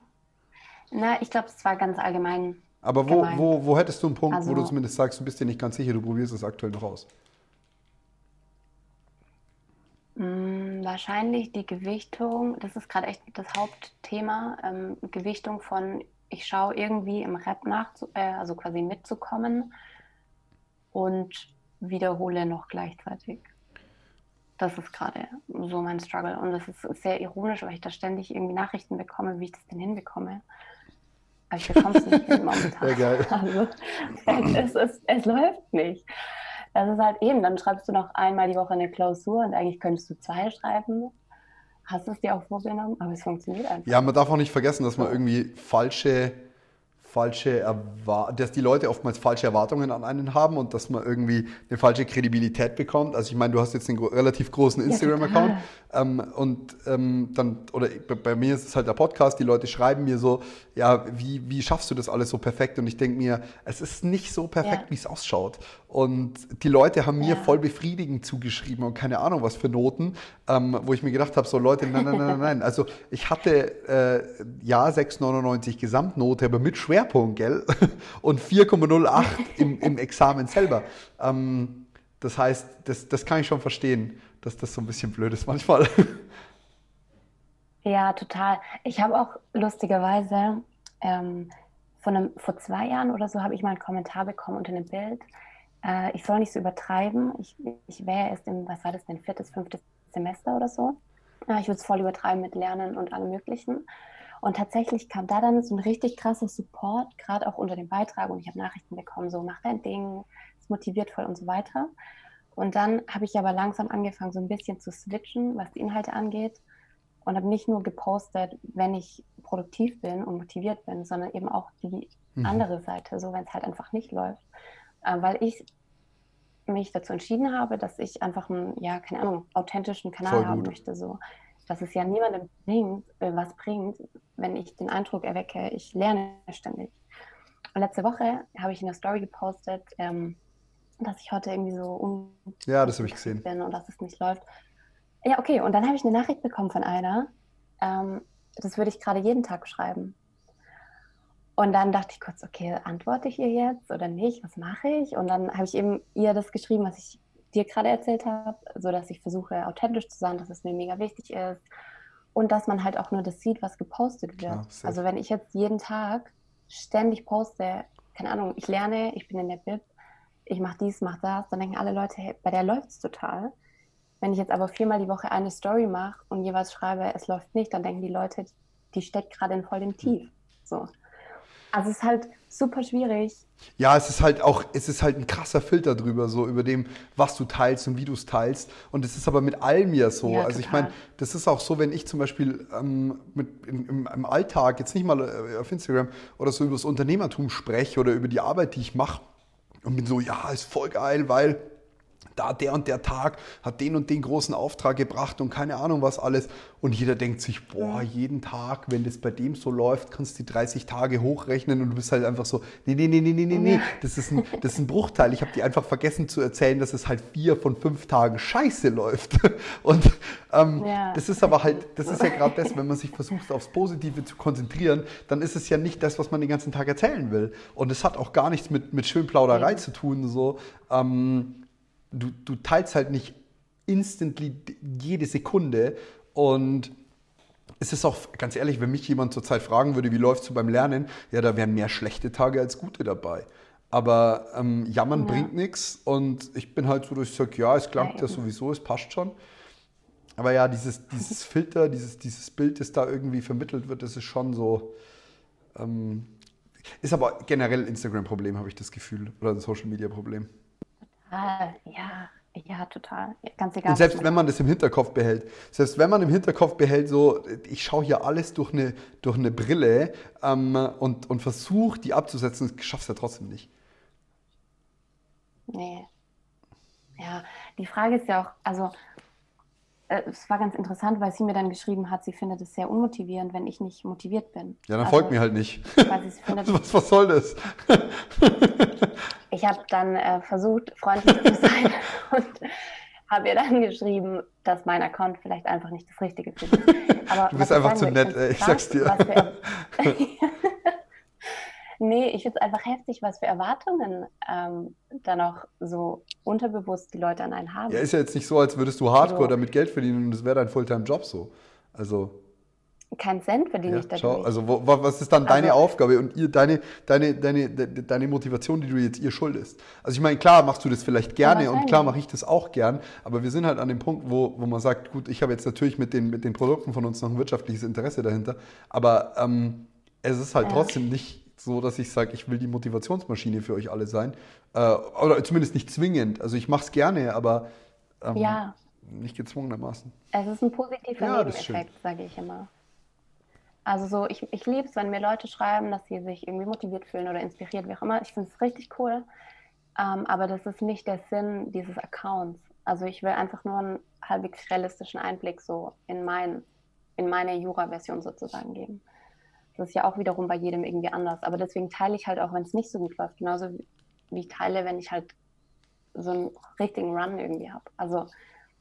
[0.89, 1.05] Genau.
[1.05, 2.55] Na, ich glaube, es war ganz allgemein.
[2.81, 5.23] Aber wo, wo, wo hättest du einen Punkt, also, wo du also zumindest sagst, du
[5.23, 7.07] bist dir nicht ganz sicher, du probierst es aktuell noch aus?
[10.15, 16.75] Mm, wahrscheinlich die Gewichtung, das ist gerade echt das Hauptthema, ähm, Gewichtung von, ich schaue
[16.75, 19.73] irgendwie im Rap nach, äh, also quasi mitzukommen
[20.91, 23.39] und wiederhole noch gleichzeitig.
[24.57, 26.37] Das ist gerade so mein Struggle.
[26.37, 29.65] Und das ist sehr ironisch, weil ich da ständig irgendwie Nachrichten bekomme, wie ich das
[29.67, 30.41] denn hinbekomme.
[31.49, 32.89] Aber ich bekomme es nicht hin momentan.
[32.89, 33.27] Ja, geil.
[33.29, 33.67] Also,
[34.57, 36.05] es, es, es läuft nicht.
[36.73, 39.79] Das ist halt eben, dann schreibst du noch einmal die Woche eine Klausur und eigentlich
[39.79, 41.11] könntest du zwei schreiben.
[41.83, 43.87] Hast du es dir auch vorgenommen, aber es funktioniert einfach.
[43.87, 46.31] Ja, man darf auch nicht vergessen, dass man irgendwie falsche
[47.09, 47.65] falsche
[48.35, 52.05] dass die Leute oftmals falsche Erwartungen an einen haben und dass man irgendwie eine falsche
[52.05, 53.15] Kredibilität bekommt.
[53.15, 55.53] Also ich meine, du hast jetzt einen relativ großen Instagram-Account
[55.91, 57.87] ähm, und ähm, dann, oder
[58.23, 60.43] bei mir ist es halt der Podcast, die Leute schreiben mir so,
[60.75, 62.77] ja, wie, wie schaffst du das alles so perfekt?
[62.77, 64.89] Und ich denke mir, es ist nicht so perfekt, ja.
[64.89, 65.57] wie es ausschaut.
[65.87, 67.35] Und die Leute haben mir ja.
[67.35, 70.13] voll befriedigend zugeschrieben und keine Ahnung was für Noten,
[70.47, 72.61] ähm, wo ich mir gedacht habe, so Leute, nein, nein, nein, nein.
[72.61, 74.23] Also ich hatte äh,
[74.63, 77.65] ja 6,99 Gesamtnote, aber mit Schwerpunkt, gell?
[78.21, 79.25] Und 4,08
[79.57, 80.83] im, im Examen selber.
[81.19, 81.87] Ähm,
[82.19, 85.47] das heißt, das, das kann ich schon verstehen, dass das so ein bisschen blöd ist
[85.47, 85.87] manchmal.
[87.83, 88.59] Ja, total.
[88.83, 90.61] Ich habe auch lustigerweise
[90.99, 91.49] ähm,
[92.01, 94.85] von einem, vor zwei Jahren oder so habe ich mal einen Kommentar bekommen unter einem
[94.85, 95.21] Bild
[95.83, 97.33] äh, ich soll nicht so übertreiben.
[97.39, 97.55] Ich,
[97.87, 99.81] ich wäre erst im, was war das denn, viertes, fünftes
[100.13, 100.97] Semester oder so.
[101.47, 103.85] Ja, ich würde es voll übertreiben mit Lernen und allem Möglichen.
[104.41, 108.29] Und tatsächlich kam da dann so ein richtig krasser Support, gerade auch unter dem Beitrag.
[108.29, 110.23] Und ich habe Nachrichten bekommen, so mach dein Ding,
[110.59, 111.89] es motiviert voll und so weiter.
[112.55, 116.13] Und dann habe ich aber langsam angefangen, so ein bisschen zu switchen, was die Inhalte
[116.13, 116.59] angeht.
[117.25, 121.69] und habe nicht nur gepostet, wenn ich produktiv bin und motiviert bin, sondern eben auch
[121.83, 122.45] die mhm.
[122.45, 124.41] andere Seite, so wenn es halt einfach nicht läuft.
[125.03, 125.63] Äh, weil ich
[126.65, 130.95] mich dazu entschieden habe, dass ich einfach einen, ja, keine Ahnung, authentischen Kanal haben möchte.
[130.95, 131.19] So.
[131.67, 133.97] Dass es ja niemandem bringt, äh, was bringt,
[134.37, 136.91] wenn ich den Eindruck erwecke, ich lerne ständig.
[137.73, 140.35] Und letzte Woche habe ich in der Story gepostet, ähm,
[140.99, 143.41] dass ich heute irgendwie so un ja, das habe ich gesehen.
[143.41, 144.43] bin und dass es nicht läuft.
[145.23, 145.61] Ja, okay.
[145.61, 147.27] Und dann habe ich eine Nachricht bekommen von einer,
[147.81, 148.21] ähm,
[148.55, 150.15] das würde ich gerade jeden Tag schreiben.
[151.55, 154.43] Und dann dachte ich kurz, okay, antworte ich ihr jetzt oder nicht?
[154.43, 155.17] Was mache ich?
[155.17, 157.19] Und dann habe ich eben ihr das geschrieben, was ich
[157.53, 160.99] dir gerade erzählt habe, so dass ich versuche, authentisch zu sein, dass es mir mega
[160.99, 161.61] wichtig ist
[162.33, 164.41] und dass man halt auch nur das sieht, was gepostet wird.
[164.41, 166.31] Ja, also wenn ich jetzt jeden Tag
[166.69, 167.83] ständig poste,
[168.13, 169.81] keine Ahnung, ich lerne, ich bin in der Bib,
[170.49, 173.53] ich mache dies, mache das, dann denken alle Leute, hey, bei der läuft es total.
[174.19, 177.53] Wenn ich jetzt aber viermal die Woche eine Story mache und jeweils schreibe, es läuft
[177.55, 178.45] nicht, dann denken die Leute,
[178.95, 180.29] die steckt gerade in voll dem Tief.
[180.63, 180.87] So.
[181.71, 183.45] Also es ist halt super schwierig.
[183.77, 186.87] Ja, es ist halt auch, es ist halt ein krasser Filter drüber, so über dem,
[187.15, 188.71] was du teilst und wie du es teilst.
[188.91, 190.29] Und es ist aber mit allem ja so.
[190.29, 190.61] Ja, also total.
[190.61, 194.79] ich meine, das ist auch so, wenn ich zum Beispiel ähm, mit, im, im, Alltag,
[194.79, 196.07] jetzt nicht mal äh, auf Instagram
[196.39, 199.21] oder so über das Unternehmertum spreche oder über die Arbeit, die ich mache
[199.83, 201.59] und bin so, ja, ist voll geil, weil
[202.39, 206.01] da der und der Tag hat den und den großen Auftrag gebracht und keine Ahnung
[206.01, 206.47] was alles.
[206.81, 210.43] Und jeder denkt sich, boah, jeden Tag, wenn das bei dem so läuft, kannst du
[210.43, 213.45] die 30 Tage hochrechnen und du bist halt einfach so, nee, nee, nee, nee, nee,
[213.45, 213.79] nee, nee.
[214.01, 215.33] Das ist ein, das ist ein Bruchteil.
[215.33, 218.87] Ich habe dir einfach vergessen zu erzählen, dass es halt vier von fünf Tagen scheiße
[218.87, 219.37] läuft.
[219.83, 220.09] Und
[220.53, 221.11] ähm, ja.
[221.13, 224.23] das ist aber halt, das ist ja gerade das, wenn man sich versucht, aufs Positive
[224.23, 227.51] zu konzentrieren, dann ist es ja nicht das, was man den ganzen Tag erzählen will.
[227.75, 229.77] Und es hat auch gar nichts mit, mit Schönplauderei ja.
[229.77, 230.29] zu tun.
[230.29, 230.59] So.
[230.89, 231.58] Ähm,
[232.11, 233.33] du, du teilst halt nicht
[233.85, 234.55] instantly
[234.99, 235.97] jede Sekunde
[236.33, 236.91] und
[237.79, 240.69] es ist auch, ganz ehrlich, wenn mich jemand zurzeit fragen würde, wie läufst du beim
[240.69, 243.45] Lernen, ja, da wären mehr schlechte Tage als gute dabei.
[243.91, 245.25] Aber ähm, jammern ja.
[245.25, 248.71] bringt nichts und ich bin halt so, dass ich sage, ja, es klangt ja, sowieso,
[248.71, 249.31] es passt schon.
[250.35, 254.23] Aber ja, dieses, dieses Filter, dieses, dieses Bild, das da irgendwie vermittelt wird, das ist
[254.23, 254.93] schon so.
[255.77, 256.27] Ähm,
[257.01, 259.31] ist aber generell Instagram-Problem, habe ich das Gefühl.
[259.41, 260.47] Oder ein Social-Media-Problem.
[261.31, 262.29] Ja,
[262.65, 263.35] ja, total.
[263.57, 263.91] Ganz egal.
[263.91, 267.45] Und selbst wenn man das im Hinterkopf behält, selbst wenn man im Hinterkopf behält, so,
[267.67, 272.77] ich schaue hier alles durch eine, durch eine Brille ähm, und, und versuche, die abzusetzen,
[272.79, 273.69] schaffe es ja trotzdem nicht.
[275.67, 276.05] Nee.
[277.19, 277.43] Ja,
[277.77, 278.91] die Frage ist ja auch, also
[280.09, 283.53] es war ganz interessant, weil sie mir dann geschrieben hat, sie findet es sehr unmotivierend,
[283.53, 284.77] wenn ich nicht motiviert bin.
[284.87, 285.87] Ja, dann also, folgt mir halt nicht.
[285.87, 287.55] Findet, was, was soll das?
[289.51, 291.93] ich habe dann äh, versucht, freundlich zu sein
[292.31, 292.69] und
[293.29, 297.51] habe ihr dann geschrieben, dass mein Account vielleicht einfach nicht das Richtige für mich ist.
[297.51, 299.15] du bist einfach zu nett, ey, ich sag's dir.
[301.99, 307.17] nee, ich finde es einfach heftig, was für Erwartungen ähm, dann auch so unterbewusst die
[307.17, 307.93] Leute an einen haben.
[307.93, 310.33] Ja, ist ja jetzt nicht so, als würdest du Hardcore also, damit Geld verdienen und
[310.33, 311.51] es wäre dein Fulltime-Job so.
[311.93, 312.41] Also
[313.17, 314.21] kein Cent verdiene ja, ich dadurch.
[314.21, 318.27] Schau, also wo, was ist dann also, deine Aufgabe und ihr, deine, deine, deine, deine
[318.27, 319.81] Motivation, die du jetzt ihr schuldest?
[320.03, 322.43] Also ich meine, klar machst du das vielleicht gerne ja, und klar mache ich das
[322.43, 325.41] auch gern, aber wir sind halt an dem Punkt, wo, wo man sagt, gut, ich
[325.41, 328.55] habe jetzt natürlich mit den, mit den Produkten von uns noch ein wirtschaftliches Interesse dahinter,
[328.89, 329.87] aber ähm,
[330.21, 330.73] es ist halt ja.
[330.73, 334.33] trotzdem nicht so, dass ich sage, ich will die Motivationsmaschine für euch alle sein.
[334.73, 336.41] Äh, oder zumindest nicht zwingend.
[336.41, 337.69] Also ich mache es gerne, aber
[338.23, 338.73] ähm, ja.
[339.09, 340.11] nicht gezwungenermaßen.
[340.31, 342.67] Es ist ein positiver ja, Nebeneffekt, sage ich immer.
[343.83, 347.05] Also so, ich, ich liebe es, wenn mir Leute schreiben, dass sie sich irgendwie motiviert
[347.05, 348.21] fühlen oder inspiriert, wie auch immer.
[348.21, 349.23] Ich finde es richtig cool.
[349.97, 352.59] Ähm, aber das ist nicht der Sinn dieses Accounts.
[352.85, 356.63] Also ich will einfach nur einen halbwegs realistischen Einblick so in, mein,
[357.17, 359.01] in meine Jura-Version sozusagen geben.
[359.79, 361.41] Das ist ja auch wiederum bei jedem irgendwie anders.
[361.41, 363.69] Aber deswegen teile ich halt auch, wenn es nicht so gut läuft, genauso
[364.29, 365.33] wie ich teile, wenn ich halt
[366.13, 367.85] so einen richtigen Run irgendwie habe.
[367.95, 368.27] Also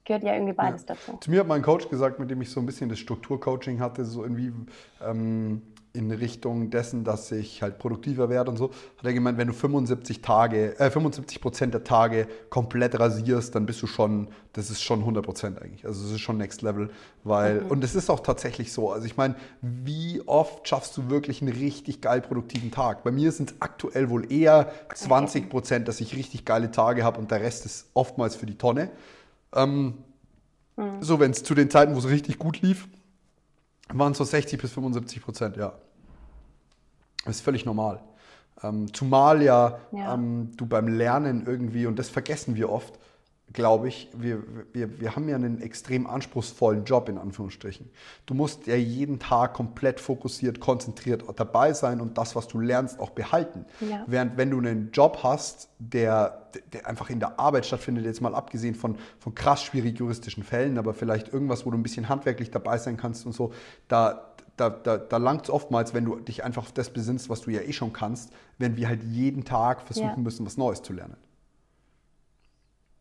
[0.04, 0.94] gehört ja irgendwie beides ja.
[0.94, 1.16] dazu.
[1.18, 4.04] Zu mir hat mein Coach gesagt, mit dem ich so ein bisschen das Strukturcoaching hatte,
[4.04, 4.52] so irgendwie
[5.00, 5.62] ähm,
[5.98, 9.52] in Richtung dessen, dass ich halt produktiver werde und so, hat er gemeint, wenn du
[9.52, 14.80] 75 Tage, äh, 75 Prozent der Tage komplett rasierst, dann bist du schon, das ist
[14.80, 15.84] schon 100 Prozent eigentlich.
[15.84, 16.90] Also es ist schon Next Level,
[17.24, 17.70] weil, mhm.
[17.70, 18.92] und es ist auch tatsächlich so.
[18.92, 23.02] Also ich meine, wie oft schaffst du wirklich einen richtig geil produktiven Tag?
[23.02, 27.18] Bei mir sind es aktuell wohl eher 20 Prozent, dass ich richtig geile Tage habe
[27.18, 28.90] und der Rest ist oftmals für die Tonne.
[29.52, 29.94] Ähm,
[30.76, 31.02] mhm.
[31.02, 32.86] So, wenn es zu den Zeiten, wo es richtig gut lief,
[33.92, 35.72] waren es so 60 bis 75 Prozent, ja.
[37.24, 38.00] Das ist völlig normal.
[38.62, 40.14] Ähm, zumal ja, ja.
[40.14, 42.98] Ähm, du beim Lernen irgendwie, und das vergessen wir oft,
[43.52, 47.88] glaube ich, wir, wir, wir haben ja einen extrem anspruchsvollen Job in Anführungsstrichen.
[48.26, 53.00] Du musst ja jeden Tag komplett fokussiert, konzentriert dabei sein und das, was du lernst,
[53.00, 53.64] auch behalten.
[53.80, 54.04] Ja.
[54.06, 58.34] Während wenn du einen Job hast, der, der einfach in der Arbeit stattfindet, jetzt mal
[58.34, 62.50] abgesehen von, von krass schwierig juristischen Fällen, aber vielleicht irgendwas, wo du ein bisschen handwerklich
[62.50, 63.52] dabei sein kannst und so,
[63.88, 67.42] da, da, da, da langt es oftmals, wenn du dich einfach auf das besinnst, was
[67.42, 70.16] du ja eh schon kannst, wenn wir halt jeden Tag versuchen ja.
[70.16, 71.16] müssen, was Neues zu lernen.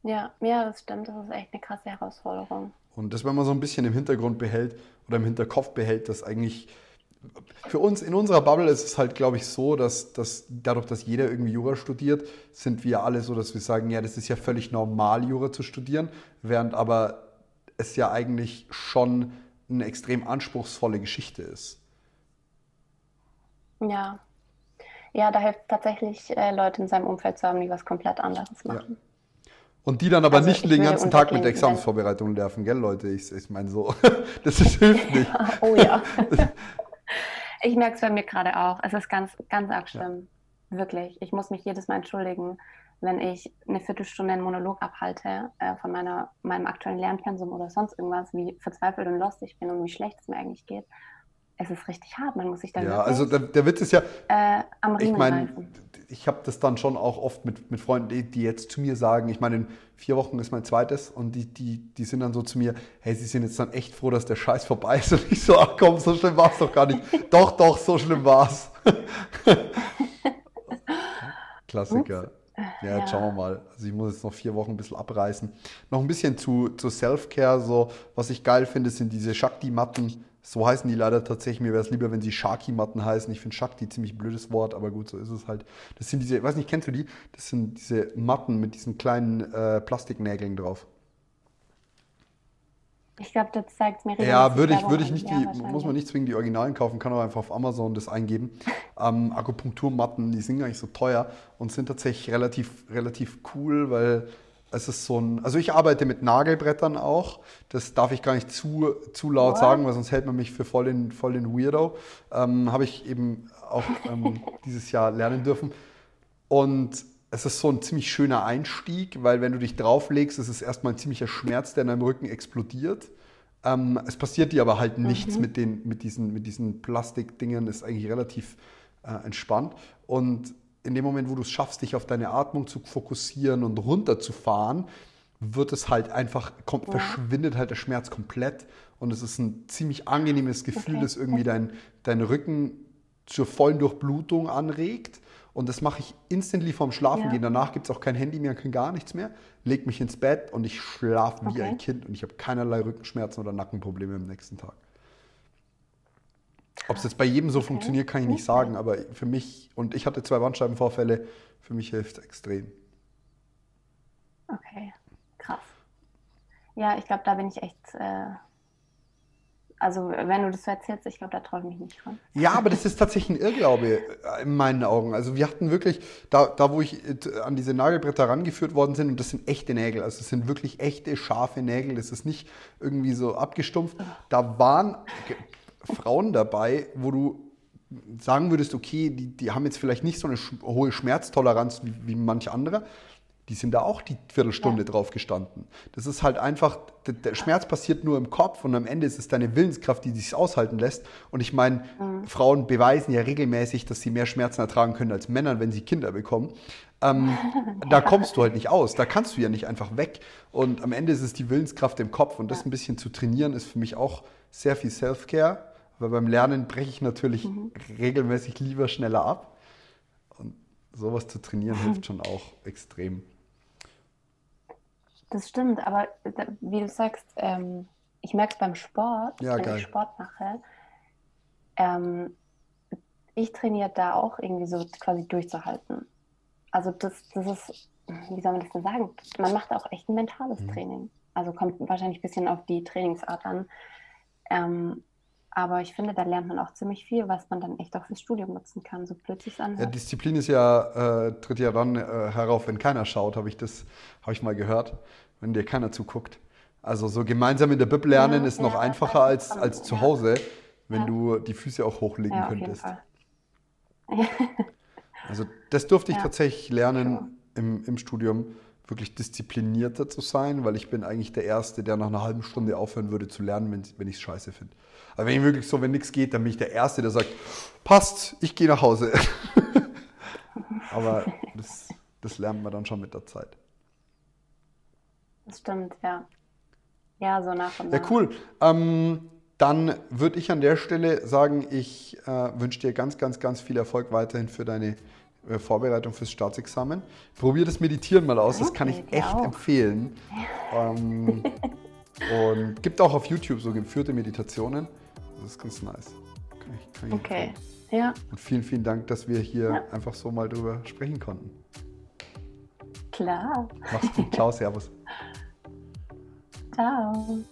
[0.03, 1.07] Ja, ja, das stimmt.
[1.07, 2.71] Das ist echt eine krasse Herausforderung.
[2.95, 6.23] Und das, wenn man so ein bisschen im Hintergrund behält oder im Hinterkopf behält, dass
[6.23, 6.67] eigentlich
[7.67, 11.05] für uns in unserer Bubble ist es halt, glaube ich, so, dass, dass dadurch, dass
[11.05, 14.35] jeder irgendwie Jura studiert, sind wir alle so, dass wir sagen, ja, das ist ja
[14.35, 16.09] völlig normal, Jura zu studieren,
[16.41, 17.23] während aber
[17.77, 19.31] es ja eigentlich schon
[19.69, 21.79] eine extrem anspruchsvolle Geschichte ist.
[23.79, 24.19] Ja.
[25.13, 28.63] Ja, da hilft tatsächlich, äh, Leute in seinem Umfeld zu haben, die was komplett anderes
[28.63, 28.97] machen.
[28.99, 29.51] Ja.
[29.83, 33.07] Und die dann aber also nicht den ganzen Tag mit Examensvorbereitungen nerven, gell, Leute?
[33.07, 33.95] Ich, ich meine so,
[34.43, 35.31] das ist, hilft nicht.
[35.61, 36.03] oh ja.
[37.61, 38.79] ich merke es bei mir gerade auch.
[38.83, 40.27] Es ist ganz, ganz arg schlimm.
[40.69, 40.77] Ja.
[40.79, 41.21] Wirklich.
[41.21, 42.57] Ich muss mich jedes Mal entschuldigen,
[43.01, 47.97] wenn ich eine Viertelstunde einen Monolog abhalte äh, von meiner, meinem aktuellen Lernpensum oder sonst
[47.97, 50.85] irgendwas, wie verzweifelt und lost ich bin und wie schlecht es mir eigentlich geht
[51.57, 52.35] es ist richtig hart.
[52.35, 55.17] Man muss sich dann Ja, also der, der, Witz ist ja, äh, am Riemen ich
[55.17, 55.49] meine,
[56.07, 58.95] ich habe das dann schon auch oft mit, mit Freunden, die, die, jetzt zu mir
[58.95, 62.33] sagen, ich meine, in vier Wochen ist mein zweites und die, die, die sind dann
[62.33, 65.11] so zu mir, hey, sie sind jetzt dann echt froh, dass der Scheiß vorbei ist
[65.13, 67.01] und ich so, ach komm, so schlimm war es doch gar nicht.
[67.33, 68.69] doch, doch, so schlimm war es.
[71.67, 72.31] Klassiker.
[72.81, 73.61] Ja, ja, schauen wir mal.
[73.73, 75.51] Also ich muss jetzt noch vier Wochen ein bisschen abreißen.
[75.89, 77.59] Noch ein bisschen zu, zu Self-Care.
[77.61, 80.23] So, was ich geil finde, sind diese Shakti-Matten.
[80.49, 81.59] So heißen die leider tatsächlich.
[81.59, 83.31] Mir wäre es lieber, wenn sie Sharky-Matten heißen.
[83.33, 85.65] Ich finde Shakti ziemlich blödes Wort, aber gut, so ist es halt.
[85.97, 87.05] Das sind diese, ich weiß nicht, kennst du die?
[87.33, 90.87] Das sind diese Matten mit diesen kleinen äh, Plastiknägeln drauf.
[93.19, 96.07] Ich glaube, das zeigt mir Ja, würde ich, würde ich nicht die, muss man nicht
[96.07, 98.51] zwingend die Originalen kaufen, kann aber einfach auf Amazon das eingeben.
[98.99, 104.27] Ähm, Akupunkturmatten, die sind gar nicht so teuer und sind tatsächlich relativ, relativ cool, weil
[104.71, 107.41] es ist so ein, also ich arbeite mit Nagelbrettern auch.
[107.69, 109.59] Das darf ich gar nicht zu, zu laut What?
[109.59, 111.95] sagen, weil sonst hält man mich für voll den, voll den Weirdo.
[112.31, 115.71] Ähm, Habe ich eben auch ähm, dieses Jahr lernen dürfen.
[116.47, 120.61] Und es ist so ein ziemlich schöner Einstieg, weil wenn du dich drauflegst, ist es
[120.61, 123.09] erstmal ein ziemlicher Schmerz, der in deinem Rücken explodiert.
[123.63, 125.41] Ähm, es passiert dir aber halt nichts mhm.
[125.41, 128.55] mit, den, mit diesen, mit diesen Plastikdingen, ist eigentlich relativ
[129.03, 129.73] äh, entspannt.
[130.05, 133.77] Und in dem Moment, wo du es schaffst, dich auf deine Atmung zu fokussieren und
[133.77, 134.85] runterzufahren,
[135.41, 136.91] wird es halt einfach, kommt, ja.
[136.91, 138.65] verschwindet halt der Schmerz komplett
[138.99, 141.03] und es ist ein ziemlich angenehmes Gefühl, okay.
[141.03, 142.71] das irgendwie dein, dein Rücken
[143.27, 145.21] zur vollen Durchblutung anregt.
[145.53, 147.31] Und das mache ich instantly vorm Schlafen ja.
[147.31, 147.41] gehen.
[147.41, 149.31] Danach gibt es auch kein Handy mehr, kein gar nichts mehr.
[149.63, 151.63] Leg mich ins Bett und ich schlafe wie okay.
[151.63, 154.73] ein Kind und ich habe keinerlei Rückenschmerzen oder Nackenprobleme am nächsten Tag.
[156.87, 157.67] Ob es jetzt bei jedem so okay.
[157.67, 161.27] funktioniert, kann ich nicht sagen, aber für mich, und ich hatte zwei Bandscheibenvorfälle,
[161.59, 162.71] für mich hilft es extrem.
[164.47, 164.93] Okay,
[165.37, 165.59] krass.
[166.75, 167.95] Ja, ich glaube, da bin ich echt.
[167.95, 168.27] Äh,
[169.79, 172.17] also, wenn du das so erzählst, ich glaube, da träume ich nicht von.
[172.33, 175.13] Ja, aber das ist tatsächlich ein Irrglaube äh, in meinen Augen.
[175.13, 179.09] Also, wir hatten wirklich, da, da wo ich äh, an diese Nagelbretter rangeführt worden sind,
[179.09, 182.49] und das sind echte Nägel, also, es sind wirklich echte, scharfe Nägel, das ist nicht
[182.79, 183.97] irgendwie so abgestumpft.
[184.29, 184.97] Da waren
[185.83, 187.47] Frauen dabei, wo du
[188.19, 192.15] sagen würdest, okay, die, die haben jetzt vielleicht nicht so eine hohe Schmerztoleranz wie, wie
[192.15, 192.85] manche andere,
[193.49, 194.85] die sind da auch die Viertelstunde ja.
[194.85, 195.67] drauf gestanden.
[195.93, 199.29] Das ist halt einfach, der, Schmerz passiert nur im Kopf und am Ende ist es
[199.29, 201.05] deine Willenskraft, die sich aushalten lässt.
[201.31, 202.27] Und ich meine, mhm.
[202.27, 206.11] Frauen beweisen ja regelmäßig, dass sie mehr Schmerzen ertragen können als Männer, wenn sie Kinder
[206.11, 206.53] bekommen.
[207.01, 207.37] Ähm,
[207.89, 210.19] da kommst du halt nicht aus, da kannst du ja nicht einfach weg.
[210.51, 213.53] Und am Ende ist es die Willenskraft im Kopf und das ein bisschen zu trainieren
[213.53, 215.63] ist für mich auch sehr viel Self-Care.
[215.99, 217.71] Aber beim Lernen breche ich natürlich mhm.
[217.97, 219.57] regelmäßig lieber schneller ab.
[220.37, 220.53] Und
[220.91, 223.23] sowas zu trainieren hilft schon auch extrem.
[225.29, 226.07] Das stimmt, aber
[226.61, 227.87] wie du sagst, ähm,
[228.21, 229.77] ich merke es beim Sport, ja, wenn geil.
[229.77, 230.61] ich Sport mache.
[231.75, 232.35] Ähm,
[233.35, 236.07] ich trainiere da auch irgendwie so quasi durchzuhalten.
[236.71, 239.09] Also das, das ist, wie soll man das denn sagen?
[239.37, 240.71] Man macht auch echt ein mentales mhm.
[240.71, 241.09] Training.
[241.33, 243.69] Also kommt wahrscheinlich ein bisschen auf die Trainingsart an.
[244.49, 245.03] Ähm,
[245.57, 248.21] aber ich finde, da lernt man auch ziemlich viel, was man dann echt auch fürs
[248.21, 249.79] Studium nutzen kann, so plötzlich anhört.
[249.79, 253.57] Ja, Disziplin ist ja, äh, tritt ja dann äh, herauf, wenn keiner schaut, habe ich
[253.57, 253.83] das,
[254.21, 254.95] habe ich mal gehört,
[255.39, 256.37] wenn dir keiner zuguckt.
[256.83, 259.99] Also so gemeinsam in der Bib lernen ja, ist noch ja, einfacher als, als zu
[259.99, 260.35] Hause,
[260.89, 262.85] wenn du die Füße auch hochlegen könntest.
[265.27, 268.55] also das durfte ich tatsächlich lernen im, im Studium
[268.87, 272.77] wirklich disziplinierter zu sein, weil ich bin eigentlich der Erste, der nach einer halben Stunde
[272.77, 274.75] aufhören würde zu lernen, wenn, wenn ich es scheiße finde.
[275.15, 277.27] Also wenn ich wirklich so, wenn nichts geht, dann bin ich der Erste, der sagt,
[277.83, 279.11] passt, ich gehe nach Hause.
[280.91, 281.25] Aber
[281.55, 281.89] das,
[282.21, 283.57] das lernt man dann schon mit der Zeit.
[285.45, 286.25] Das stimmt, ja.
[287.19, 287.99] Ja, so nach und nach.
[287.99, 288.29] Ja, cool.
[288.61, 293.59] Ähm, dann würde ich an der Stelle sagen, ich äh, wünsche dir ganz, ganz, ganz
[293.59, 294.95] viel Erfolg weiterhin für deine
[295.59, 297.01] Vorbereitung fürs Staatsexamen.
[297.35, 299.43] Probier das Meditieren mal aus, das kann ich echt auch.
[299.43, 300.15] empfehlen.
[300.73, 301.43] Ähm,
[302.49, 304.87] und gibt auch auf YouTube so geführte Meditationen.
[305.41, 306.13] Das ist ganz nice.
[306.49, 308.01] Kann ich, kann ich okay, empfehlen.
[308.03, 308.13] ja.
[308.31, 309.83] Und vielen, vielen Dank, dass wir hier ja.
[309.91, 311.49] einfach so mal drüber sprechen konnten.
[313.11, 313.67] Klar.
[313.91, 314.33] Mach's gut.
[314.33, 314.91] Ciao, Servus.
[316.73, 317.43] Ciao.